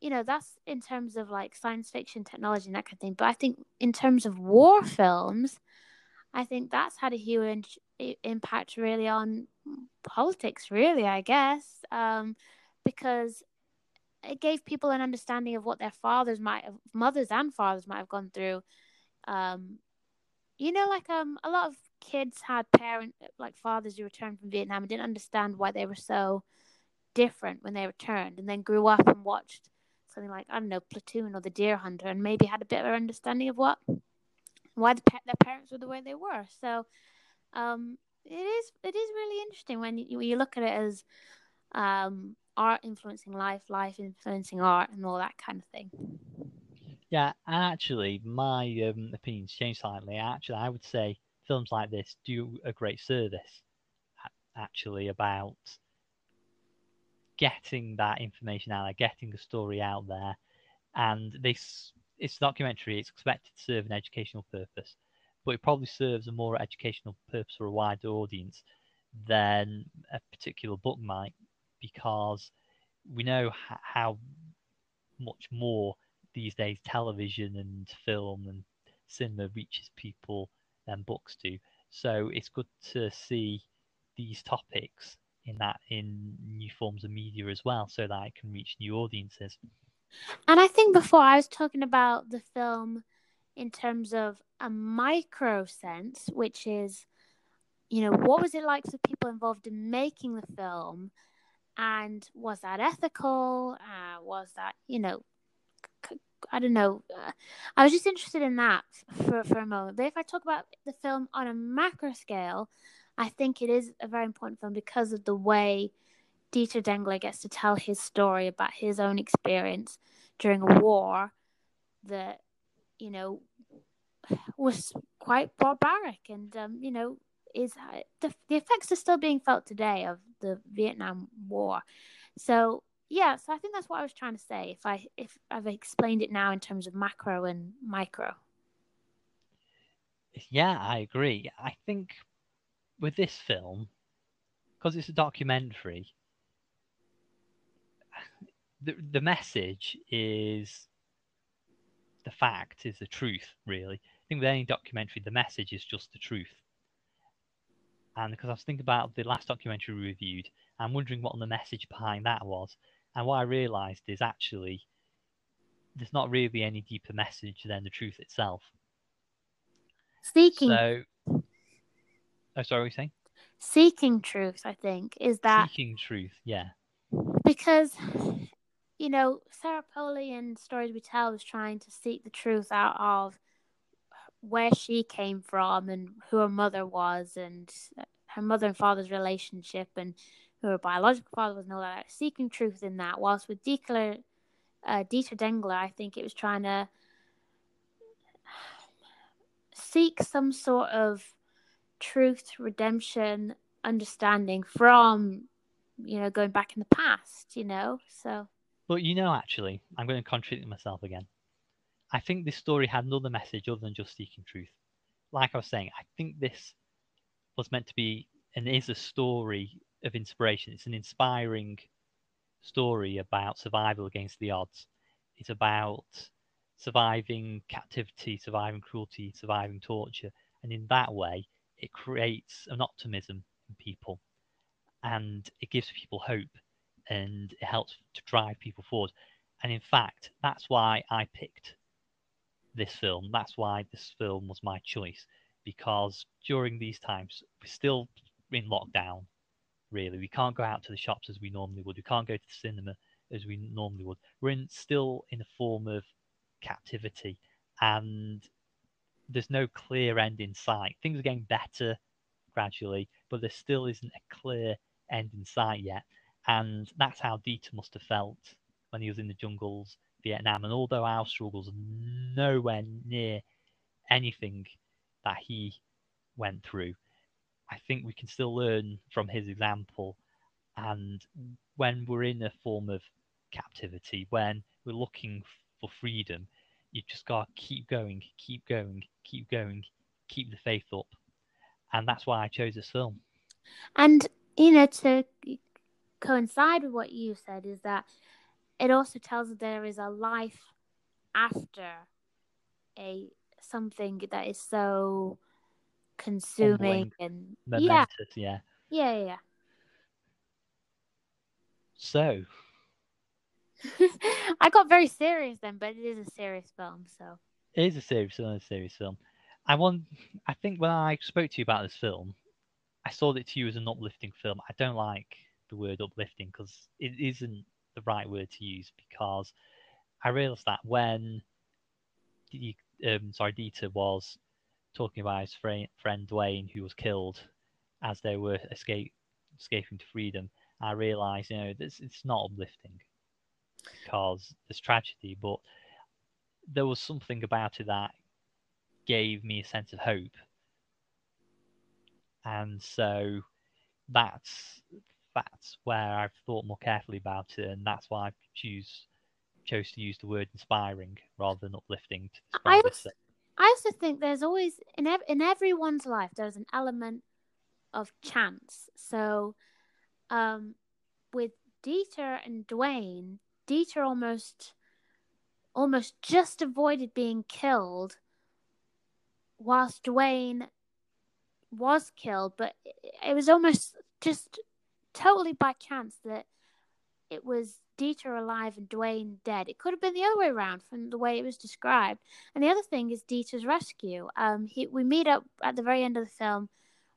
[0.00, 3.14] you know that's in terms of like science fiction technology and that kind of thing
[3.14, 5.58] but i think in terms of war films
[6.34, 7.78] i think that's had a huge
[8.22, 9.46] impact really on
[10.04, 12.36] politics really i guess um,
[12.84, 13.42] because
[14.30, 17.98] it gave people an understanding of what their fathers might have mothers and fathers might
[17.98, 18.62] have gone through
[19.28, 19.78] um,
[20.58, 24.50] you know like um a lot of kids had parent like fathers who returned from
[24.50, 26.42] vietnam and didn't understand why they were so
[27.14, 29.68] different when they returned and then grew up and watched
[30.16, 32.84] something like I don't know Platoon or The Deer Hunter, and maybe had a bit
[32.84, 33.78] of understanding of what
[34.74, 36.44] why the, their parents were the way they were.
[36.60, 36.86] So
[37.52, 41.04] um, it is it is really interesting when you, when you look at it as
[41.72, 45.90] um, art influencing life, life influencing art, and all that kind of thing.
[47.10, 50.16] Yeah, actually, my um, opinions change slightly.
[50.16, 53.62] Actually, I would say films like this do a great service.
[54.56, 55.56] Actually, about
[57.36, 60.36] getting that information out there, getting the story out there,
[60.94, 62.98] and this it's a documentary.
[62.98, 64.96] It's expected to serve an educational purpose,
[65.44, 68.62] but it probably serves a more educational purpose for a wider audience
[69.28, 71.34] than a particular book might,
[71.80, 72.50] because
[73.14, 73.50] we know
[73.82, 74.18] how
[75.18, 75.94] much more
[76.34, 78.62] these days television and film and
[79.08, 80.50] cinema reaches people
[80.86, 81.56] than books do.
[81.90, 83.62] So it's good to see
[84.16, 88.52] these topics in that in new forms of media as well, so that it can
[88.52, 89.56] reach new audiences.
[90.48, 93.04] And I think before I was talking about the film
[93.54, 97.06] in terms of a micro sense, which is,
[97.88, 101.10] you know, what was it like for people involved in making the film?
[101.78, 103.76] And was that ethical?
[103.80, 105.22] Uh, was that, you know,
[106.50, 107.02] I don't know.
[107.14, 107.32] Uh,
[107.76, 108.84] I was just interested in that
[109.24, 109.96] for, for a moment.
[109.96, 112.68] But if I talk about the film on a macro scale,
[113.18, 115.90] I think it is a very important film because of the way
[116.52, 119.98] Dieter Dengler gets to tell his story about his own experience
[120.38, 121.32] during a war
[122.04, 122.40] that,
[122.98, 123.40] you know,
[124.56, 126.20] was quite barbaric.
[126.28, 127.18] And, um, you know,
[127.56, 127.72] is
[128.20, 131.80] the the effects are still being felt today of the Vietnam War.
[132.38, 134.76] So yeah, so I think that's what I was trying to say.
[134.78, 138.34] If I if I've explained it now in terms of macro and micro.
[140.50, 141.50] Yeah, I agree.
[141.58, 142.10] I think
[143.00, 143.88] with this film,
[144.78, 146.08] because it's a documentary,
[148.82, 150.88] the the message is
[152.24, 153.96] the fact, is the truth, really.
[153.96, 156.52] I think with any documentary, the message is just the truth.
[158.16, 160.48] And because I was thinking about the last documentary we reviewed,
[160.78, 162.76] I'm wondering what the message behind that was.
[163.14, 164.82] And what I realised is actually
[165.96, 168.62] there's not really any deeper message than the truth itself.
[170.22, 170.68] Seeking.
[170.68, 173.10] So, oh, sorry, what were you saying?
[173.58, 176.34] Seeking truth, I think, is that seeking truth.
[176.44, 176.68] Yeah.
[177.44, 177.94] Because
[178.98, 182.96] you know, Sarah Polley in Stories We Tell was trying to seek the truth out
[182.98, 183.38] of
[184.40, 187.72] where she came from and who her mother was and
[188.26, 190.14] her mother and father's relationship and
[190.60, 193.20] who her biological father was and all that, seeking truth in that.
[193.20, 194.22] Whilst with Dieter,
[194.86, 196.88] uh, Dieter Dengler, I think it was trying to
[199.74, 201.34] seek some sort of
[201.98, 205.44] truth, redemption, understanding from,
[205.98, 208.48] you know, going back in the past, you know, so.
[208.88, 211.26] But you know, actually, I'm going to contradict myself again.
[212.16, 214.70] I think this story had another message other than just seeking truth.
[215.32, 216.72] Like I was saying, I think this
[217.58, 220.72] was meant to be and is a story of inspiration.
[220.72, 221.76] It's an inspiring
[222.62, 224.86] story about survival against the odds.
[225.36, 226.06] It's about
[226.78, 230.30] surviving captivity, surviving cruelty, surviving torture.
[230.62, 231.46] And in that way,
[231.76, 234.20] it creates an optimism in people
[235.04, 236.48] and it gives people hope
[237.10, 239.12] and it helps to drive people forward.
[239.62, 241.75] And in fact, that's why I picked
[242.76, 243.30] this film.
[243.32, 245.26] That's why this film was my choice
[245.64, 248.08] because during these times, we're still
[248.52, 249.24] in lockdown,
[249.90, 250.18] really.
[250.18, 251.96] We can't go out to the shops as we normally would.
[251.96, 252.94] We can't go to the cinema
[253.32, 254.18] as we normally would.
[254.40, 256.04] We're in, still in a form of
[256.62, 257.38] captivity
[257.80, 258.42] and
[259.28, 260.96] there's no clear end in sight.
[261.02, 261.96] Things are getting better
[262.54, 264.76] gradually, but there still isn't a clear
[265.10, 266.02] end in sight yet.
[266.46, 268.38] And that's how Dieter must have felt
[268.90, 269.96] when he was in the jungles,
[270.26, 270.64] Vietnam.
[270.64, 273.40] And although our struggles are nowhere near
[274.10, 274.66] anything
[275.24, 275.74] that he
[276.36, 276.94] went through,
[277.70, 280.16] I think we can still learn from his example.
[280.76, 281.24] And
[281.76, 283.02] when we're in a form of
[283.52, 285.42] captivity, when we're looking
[285.80, 286.48] for freedom,
[286.92, 289.84] you just got to keep going, keep going, keep going,
[290.28, 291.06] keep the faith up.
[291.92, 293.20] And that's why I chose this film.
[293.94, 295.24] And, you know, to
[296.20, 298.04] coincide with what you said is that
[298.78, 300.60] it also tells us there is a life
[301.34, 302.08] after
[302.98, 303.28] a
[303.60, 305.38] something that is so
[306.18, 308.58] consuming and momentous, yeah.
[308.90, 309.14] yeah.
[309.14, 309.36] Yeah, yeah.
[311.98, 312.42] So
[314.60, 317.38] I got very serious then, but it is a serious film, so
[317.74, 319.16] it is a serious film, a serious film.
[319.66, 320.02] I want
[320.46, 322.34] I think when I spoke to you about this film,
[323.04, 324.60] I saw it to you as an uplifting film.
[324.68, 325.36] I don't like
[325.68, 327.64] the word uplifting because it isn't
[327.96, 329.52] the right word to use because
[330.22, 331.42] I realized that when
[333.06, 334.38] um, sorry Dieter was
[334.94, 337.40] talking about his friend, friend Duane who was killed
[338.02, 339.12] as they were escape,
[339.58, 343.00] escaping to freedom, I realized you know this it's not uplifting
[344.04, 345.56] because there's tragedy, but
[346.72, 348.10] there was something about it that
[349.06, 350.36] gave me a sense of hope,
[352.44, 353.40] and so
[354.08, 354.80] that's
[355.36, 359.06] that's where I've thought more carefully about it, and that's why I choose
[359.64, 362.30] chose to use the word inspiring rather than uplifting.
[362.64, 363.10] I also,
[363.58, 367.22] I also think there's always in ev- in everyone's life there's an element
[367.92, 368.88] of chance.
[368.96, 369.54] So,
[370.30, 370.74] um,
[371.32, 371.52] with
[371.84, 374.72] Dieter and Duane, Dieter almost
[375.74, 378.16] almost just avoided being killed,
[379.58, 380.68] whilst Duane
[381.70, 382.74] was killed, but
[383.24, 384.58] it was almost just
[385.16, 386.46] totally by chance that
[387.30, 389.68] it was Dieter alive and Duane dead.
[389.68, 392.20] It could have been the other way around from the way it was described.
[392.54, 394.28] And the other thing is Dieter's rescue.
[394.36, 396.68] Um, he, we meet up at the very end of the film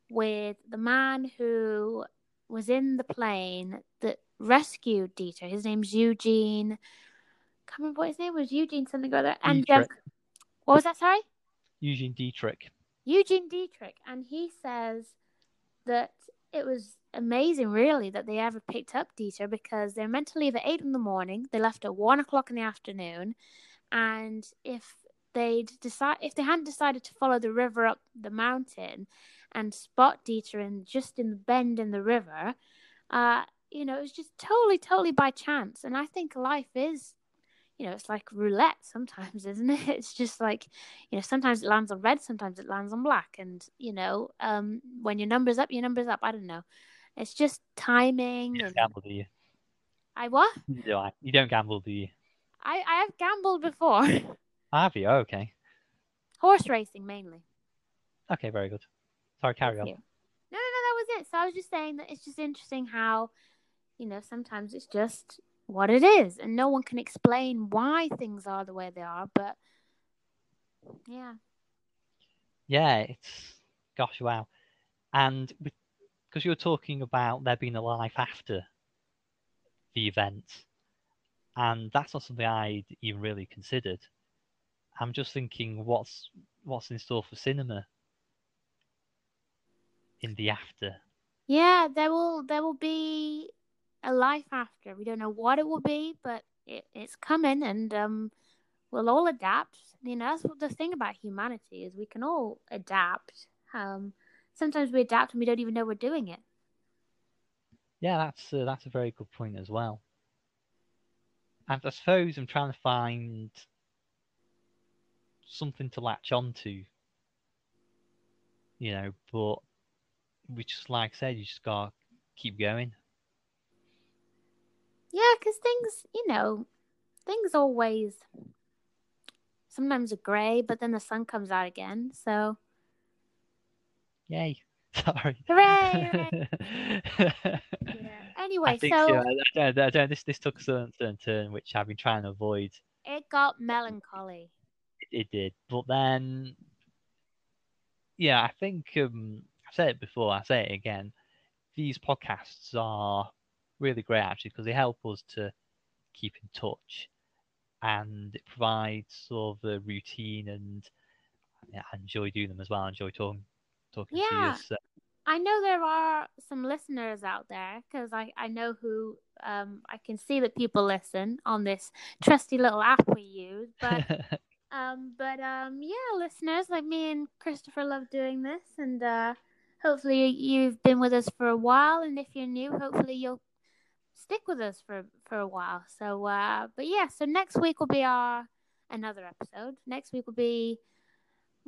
[0.09, 2.05] with the man who
[2.47, 5.49] was in the plane that rescued Dieter.
[5.49, 6.73] His name's Eugene.
[6.73, 8.51] I can't remember what his name was.
[8.51, 9.35] Eugene something or other.
[9.43, 9.85] And um,
[10.65, 10.97] what was that?
[10.97, 11.19] Sorry.
[11.79, 12.71] Eugene Deatrick.
[13.05, 15.05] Eugene Deatrick, and he says
[15.85, 16.11] that
[16.53, 20.55] it was amazing, really, that they ever picked up Dieter because they're meant to leave
[20.55, 21.47] at eight in the morning.
[21.51, 23.35] They left at one o'clock in the afternoon,
[23.91, 24.95] and if
[25.33, 29.07] they'd decide if they hadn't decided to follow the river up the mountain,
[29.51, 32.55] and spot Dieter in just in the bend in the river.
[33.09, 35.83] Uh, you know, it was just totally, totally by chance.
[35.83, 37.13] And I think life is,
[37.77, 39.87] you know, it's like roulette sometimes, isn't it?
[39.87, 40.67] It's just like,
[41.11, 43.35] you know, sometimes it lands on red, sometimes it lands on black.
[43.37, 46.19] And, you know, um, when your number's up, your number's up.
[46.21, 46.63] I don't know.
[47.17, 48.55] It's just timing.
[48.55, 48.75] You don't and...
[48.75, 49.25] gamble, do you?
[50.15, 50.53] I what?
[50.85, 51.11] Do I?
[51.21, 52.07] You don't gamble, do you?
[52.63, 54.05] I, I have gambled before.
[54.73, 55.07] Have you?
[55.07, 55.53] Oh, okay.
[56.39, 57.41] Horse racing mainly.
[58.31, 58.81] Okay, very good.
[59.41, 59.87] Sorry, carry Thank on.
[59.87, 59.93] you.
[60.51, 61.27] No, no, no, that was it.
[61.31, 63.29] So I was just saying that it's just interesting how,
[63.97, 68.45] you know, sometimes it's just what it is, and no one can explain why things
[68.45, 69.29] are the way they are.
[69.33, 69.55] But
[71.07, 71.33] yeah,
[72.67, 73.53] Yeah, it's
[73.97, 74.47] gosh, wow.
[75.13, 75.51] And
[76.29, 78.65] because you're talking about there being a life after
[79.95, 80.45] the event,
[81.55, 83.99] and that's not something I'd even really considered.
[84.99, 86.29] I'm just thinking, what's
[86.63, 87.87] what's in store for cinema
[90.21, 90.95] in the after?
[91.47, 93.51] yeah, there will there will be
[94.03, 94.95] a life after.
[94.95, 98.31] We don't know what it will be, but it, it's coming, and um,
[98.91, 99.77] we'll all adapt.
[100.03, 103.47] You know, that's what the thing about humanity is we can all adapt.
[103.73, 104.13] Um,
[104.59, 106.39] sometimes we adapt and we don't even know we're doing it.
[108.01, 110.01] Yeah, that's uh, that's a very good point as well.
[111.69, 113.51] And I suppose I'm trying to find
[115.47, 116.83] something to latch onto,
[118.79, 119.55] you know, but
[120.53, 121.91] we just like I said, you just gotta
[122.35, 122.93] keep going.
[125.11, 126.67] Yeah, because things, you know,
[127.25, 128.19] things always
[129.67, 132.11] sometimes are grey, but then the sun comes out again.
[132.13, 132.57] So,
[134.29, 134.61] Yay!
[134.93, 135.37] Sorry.
[135.47, 136.47] hooray!
[137.19, 137.59] yeah.
[138.37, 139.15] Anyway, I think so.
[139.15, 142.29] I, don't, I don't, this this took a certain, turn which I've been trying to
[142.29, 142.71] avoid.
[143.05, 144.49] it got melancholy.
[145.11, 146.55] It did, but then,
[148.17, 150.31] yeah, I think um, I've said it before.
[150.31, 151.11] I say it again.
[151.75, 153.29] These podcasts are
[153.79, 155.51] really great actually because they help us to
[156.13, 157.09] keep in touch,
[157.81, 160.83] and it provides sort of a routine, and
[161.73, 162.81] yeah, I enjoy doing them as well.
[162.81, 163.43] I enjoy talking
[163.93, 164.35] talking to Yeah.
[164.35, 164.53] you.
[164.55, 164.75] So,
[165.25, 169.97] I know there are some listeners out there because I, I know who um I
[170.05, 171.91] can see that people listen on this
[172.23, 173.69] trusty little app we use.
[173.79, 174.03] But
[174.71, 179.33] um but um yeah, listeners like me and Christopher love doing this and uh
[179.83, 183.41] hopefully you've been with us for a while and if you're new, hopefully you'll
[184.15, 185.83] stick with us for for a while.
[185.99, 188.47] So uh but yeah, so next week will be our
[188.89, 189.75] another episode.
[189.87, 190.79] Next week will be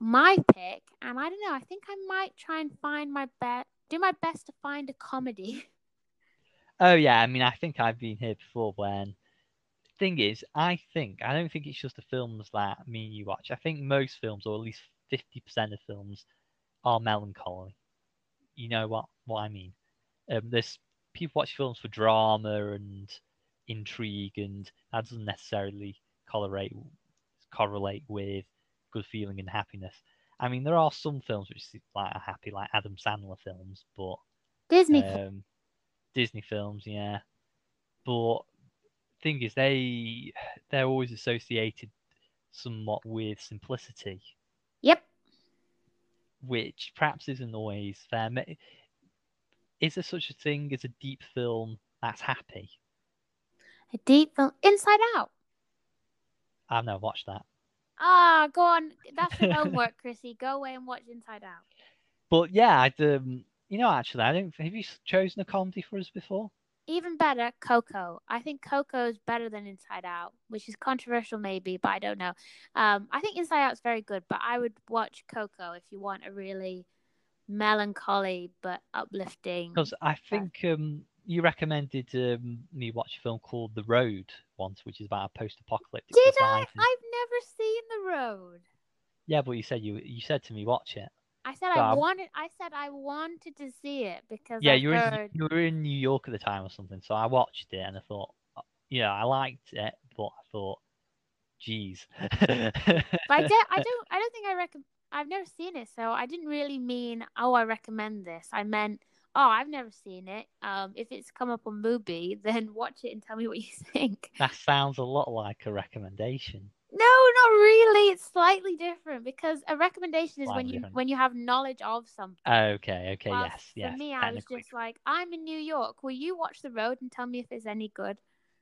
[0.02, 1.54] my pick, and I don't know.
[1.54, 4.94] I think I might try and find my best, do my best to find a
[4.94, 5.68] comedy.
[6.80, 8.74] Oh yeah, I mean, I think I've been here before.
[8.76, 9.16] When
[10.00, 13.26] thing is, I think I don't think it's just the films that me and you
[13.26, 13.52] watch.
[13.52, 16.26] I think most films, or at least fifty percent of films,
[16.86, 17.76] are melancholy.
[18.56, 19.74] You know what what I mean?
[20.32, 20.80] Um, there's
[21.14, 23.10] people watch films for drama and
[23.68, 25.98] intrigue, and that doesn't necessarily
[26.32, 26.76] correlate
[27.54, 28.46] correlate with
[28.92, 29.96] good feeling and happiness.
[30.40, 31.64] I mean, there are some films which
[31.96, 34.16] like are happy, like Adam Sandler films, but
[34.70, 35.04] Disney.
[35.04, 35.44] um,
[36.16, 37.20] Disney films, yeah.
[38.06, 38.40] But
[39.22, 40.34] thing is, they
[40.70, 41.90] they're always associated
[42.52, 44.22] somewhat with simplicity,
[44.82, 45.04] yep.
[46.46, 48.30] which perhaps isn't always fair.
[49.80, 52.70] Is there such a thing as a deep film that's happy?
[53.94, 54.52] A deep film.
[54.64, 55.32] Inside Out.
[56.70, 57.44] I've never watched that.
[58.02, 58.92] Ah, go on.
[59.16, 60.36] That's your homework, Chrissy.
[60.40, 61.64] Go away and watch Inside Out.
[62.30, 64.54] But yeah, I'd, um, you know, actually, I don't.
[64.58, 66.50] Have you chosen a comedy for us before?
[66.88, 68.22] Even better, Coco.
[68.28, 72.18] I think Coco is better than Inside Out, which is controversial maybe, but I don't
[72.18, 72.34] know.
[72.76, 76.00] Um, I think Inside Out is very good, but I would watch Coco if you
[76.00, 76.86] want a really
[77.48, 79.74] melancholy but uplifting.
[79.74, 84.26] Because I think um, you recommended um, me watch a film called The Road
[84.66, 86.60] once, which is about a post-apocalyptic Did I?
[86.88, 88.62] I've never seen The Road.
[89.28, 91.10] Yeah, but you said you you said to me watch it.
[91.44, 92.28] I said So I I'm- wanted.
[92.36, 95.62] I said I wanted to see it because Yeah, I you were in, you were
[95.70, 98.30] in New York at the time or something, so I watched it and I thought,
[98.58, 100.80] uh, yeah, I liked it, but I thought,
[101.60, 102.06] geez.
[102.20, 103.68] But I don't.
[103.76, 104.08] I don't.
[104.14, 104.86] I don't think I recommend.
[105.14, 107.26] I've never seen it, so I didn't really mean.
[107.38, 108.48] Oh, I recommend this.
[108.54, 109.02] I meant.
[109.34, 110.46] Oh, I've never seen it.
[110.62, 113.72] Um, if it's come up on Mubi, then watch it and tell me what you
[113.94, 114.30] think.
[114.40, 116.70] that sounds a lot like a recommendation.
[116.94, 118.10] No, not really.
[118.12, 120.94] It's slightly different because a recommendation is when you different.
[120.94, 122.38] when you have knowledge of something.
[122.46, 126.04] Okay, okay, Whilst yes, For me, I was just like, I'm in New York.
[126.04, 128.18] Will you watch The Road and tell me if it's any good?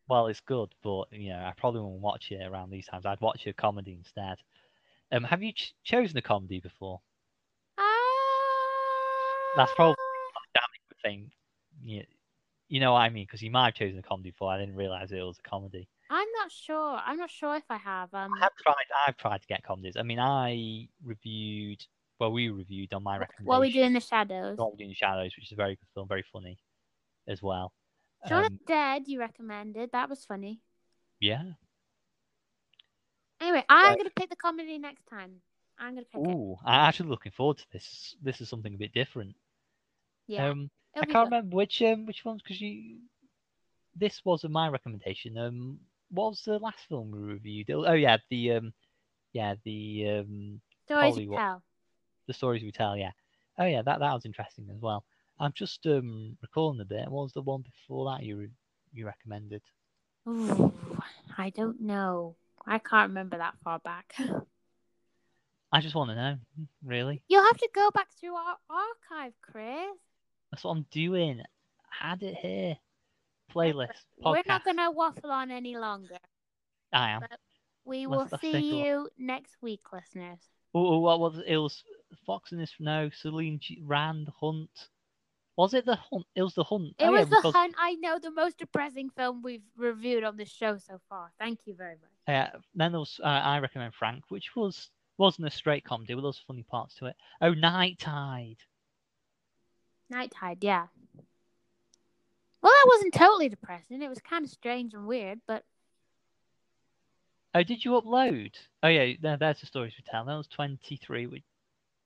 [0.07, 3.07] Well, it's good, but you know, I probably won't watch it around these times.
[3.07, 4.37] I'd watch a comedy instead.
[5.11, 7.01] Um, have you ch- chosen a comedy before?
[7.79, 7.83] Ah.
[9.57, 9.95] That's probably
[11.01, 11.31] thing.
[11.83, 12.03] Yeah,
[12.67, 13.25] you know what I mean?
[13.25, 14.51] Because you might have chosen a comedy before.
[14.51, 15.87] I didn't realize it was a comedy.
[16.09, 16.99] I'm not sure.
[17.05, 18.13] I'm not sure if I have.
[18.13, 18.75] Um, I have tried.
[19.07, 19.95] I've tried to get comedies.
[19.97, 21.85] I mean, I reviewed.
[22.19, 23.45] Well, we reviewed on my recommendation.
[23.45, 24.57] what we do in the shadows.
[24.57, 26.57] What We Do in the Shadows, which is a very good film, very funny,
[27.27, 27.71] as well.
[28.27, 29.91] Shaun Um, Dead, you recommended.
[29.93, 30.59] That was funny.
[31.21, 31.43] yeah.
[33.39, 35.41] Anyway, I'm Uh, gonna pick the comedy next time.
[35.77, 36.27] I'm gonna pick it.
[36.27, 38.15] Ooh, I'm actually looking forward to this.
[38.21, 39.33] This is something a bit different.
[40.27, 41.23] Yeah, Um, I can't good.
[41.35, 42.97] remember which um which ones because you.
[43.95, 45.37] This wasn't my recommendation.
[45.37, 45.79] Um,
[46.11, 47.69] what was the last film we reviewed?
[47.71, 48.73] Oh yeah, the um,
[49.33, 51.63] yeah the um Stories Holly, to what- tell.
[52.27, 52.95] the stories we tell.
[52.97, 53.11] Yeah.
[53.57, 55.03] Oh yeah, that that was interesting as well.
[55.39, 57.09] I'm just um recalling a bit.
[57.09, 58.49] What was the one before that you
[58.93, 59.61] you recommended?
[60.27, 60.73] Ooh,
[61.37, 62.35] I don't know.
[62.65, 64.15] I can't remember that far back.
[65.71, 66.37] I just want to know,
[66.83, 67.21] really.
[67.27, 69.97] You'll have to go back through our archive, Chris.
[70.59, 71.41] That's what I'm doing.
[72.01, 72.75] Add it here.
[73.55, 74.03] Playlist.
[74.21, 76.17] We're not gonna waffle on any longer.
[76.91, 77.21] I am.
[77.85, 80.41] We will let's see you next week, listeners.
[80.73, 81.45] Oh, what was it?
[81.47, 81.81] It was
[82.25, 82.73] Fox in this.
[82.77, 84.89] No, Celine G- Rand Hunt.
[85.55, 86.25] Was it the Hunt?
[86.35, 86.93] It was the Hunt.
[86.99, 87.75] It oh, was yeah, the because, hunt.
[87.79, 91.31] I know the most depressing film we've reviewed on this show so far.
[91.39, 92.35] Thank you very much.
[92.35, 96.19] Uh, then there was uh, I recommend Frank, which was wasn't a straight comedy, but
[96.19, 97.15] there was funny parts to it.
[97.39, 98.57] Oh, Night Tide.
[100.09, 100.87] Night Tide, yeah.
[102.61, 104.01] Well, that wasn't totally depressing.
[104.01, 105.63] It was kind of strange and weird, but
[107.55, 108.53] Oh, did you upload?
[108.83, 110.25] Oh yeah, there, there's the stories we tell.
[110.25, 111.43] That was 23, which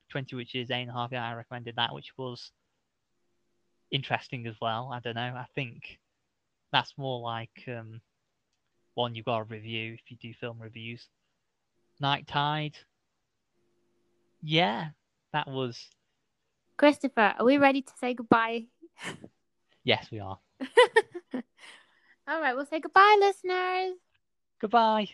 [0.10, 1.12] 20, which is eight and a half.
[1.12, 2.52] Yeah, I recommended that, which was
[3.92, 4.90] interesting as well.
[4.94, 5.22] I don't know.
[5.22, 6.00] I think
[6.72, 8.00] that's more like um,
[8.94, 11.08] one you've got to review if you do film reviews.
[12.00, 12.78] Night Tide.
[14.42, 14.90] Yeah,
[15.34, 15.88] that was.
[16.78, 18.66] Christopher, are we ready to say goodbye?
[19.86, 20.40] Yes, we are.
[22.26, 23.98] All right, we'll say goodbye, listeners.
[24.62, 25.10] Goodbye.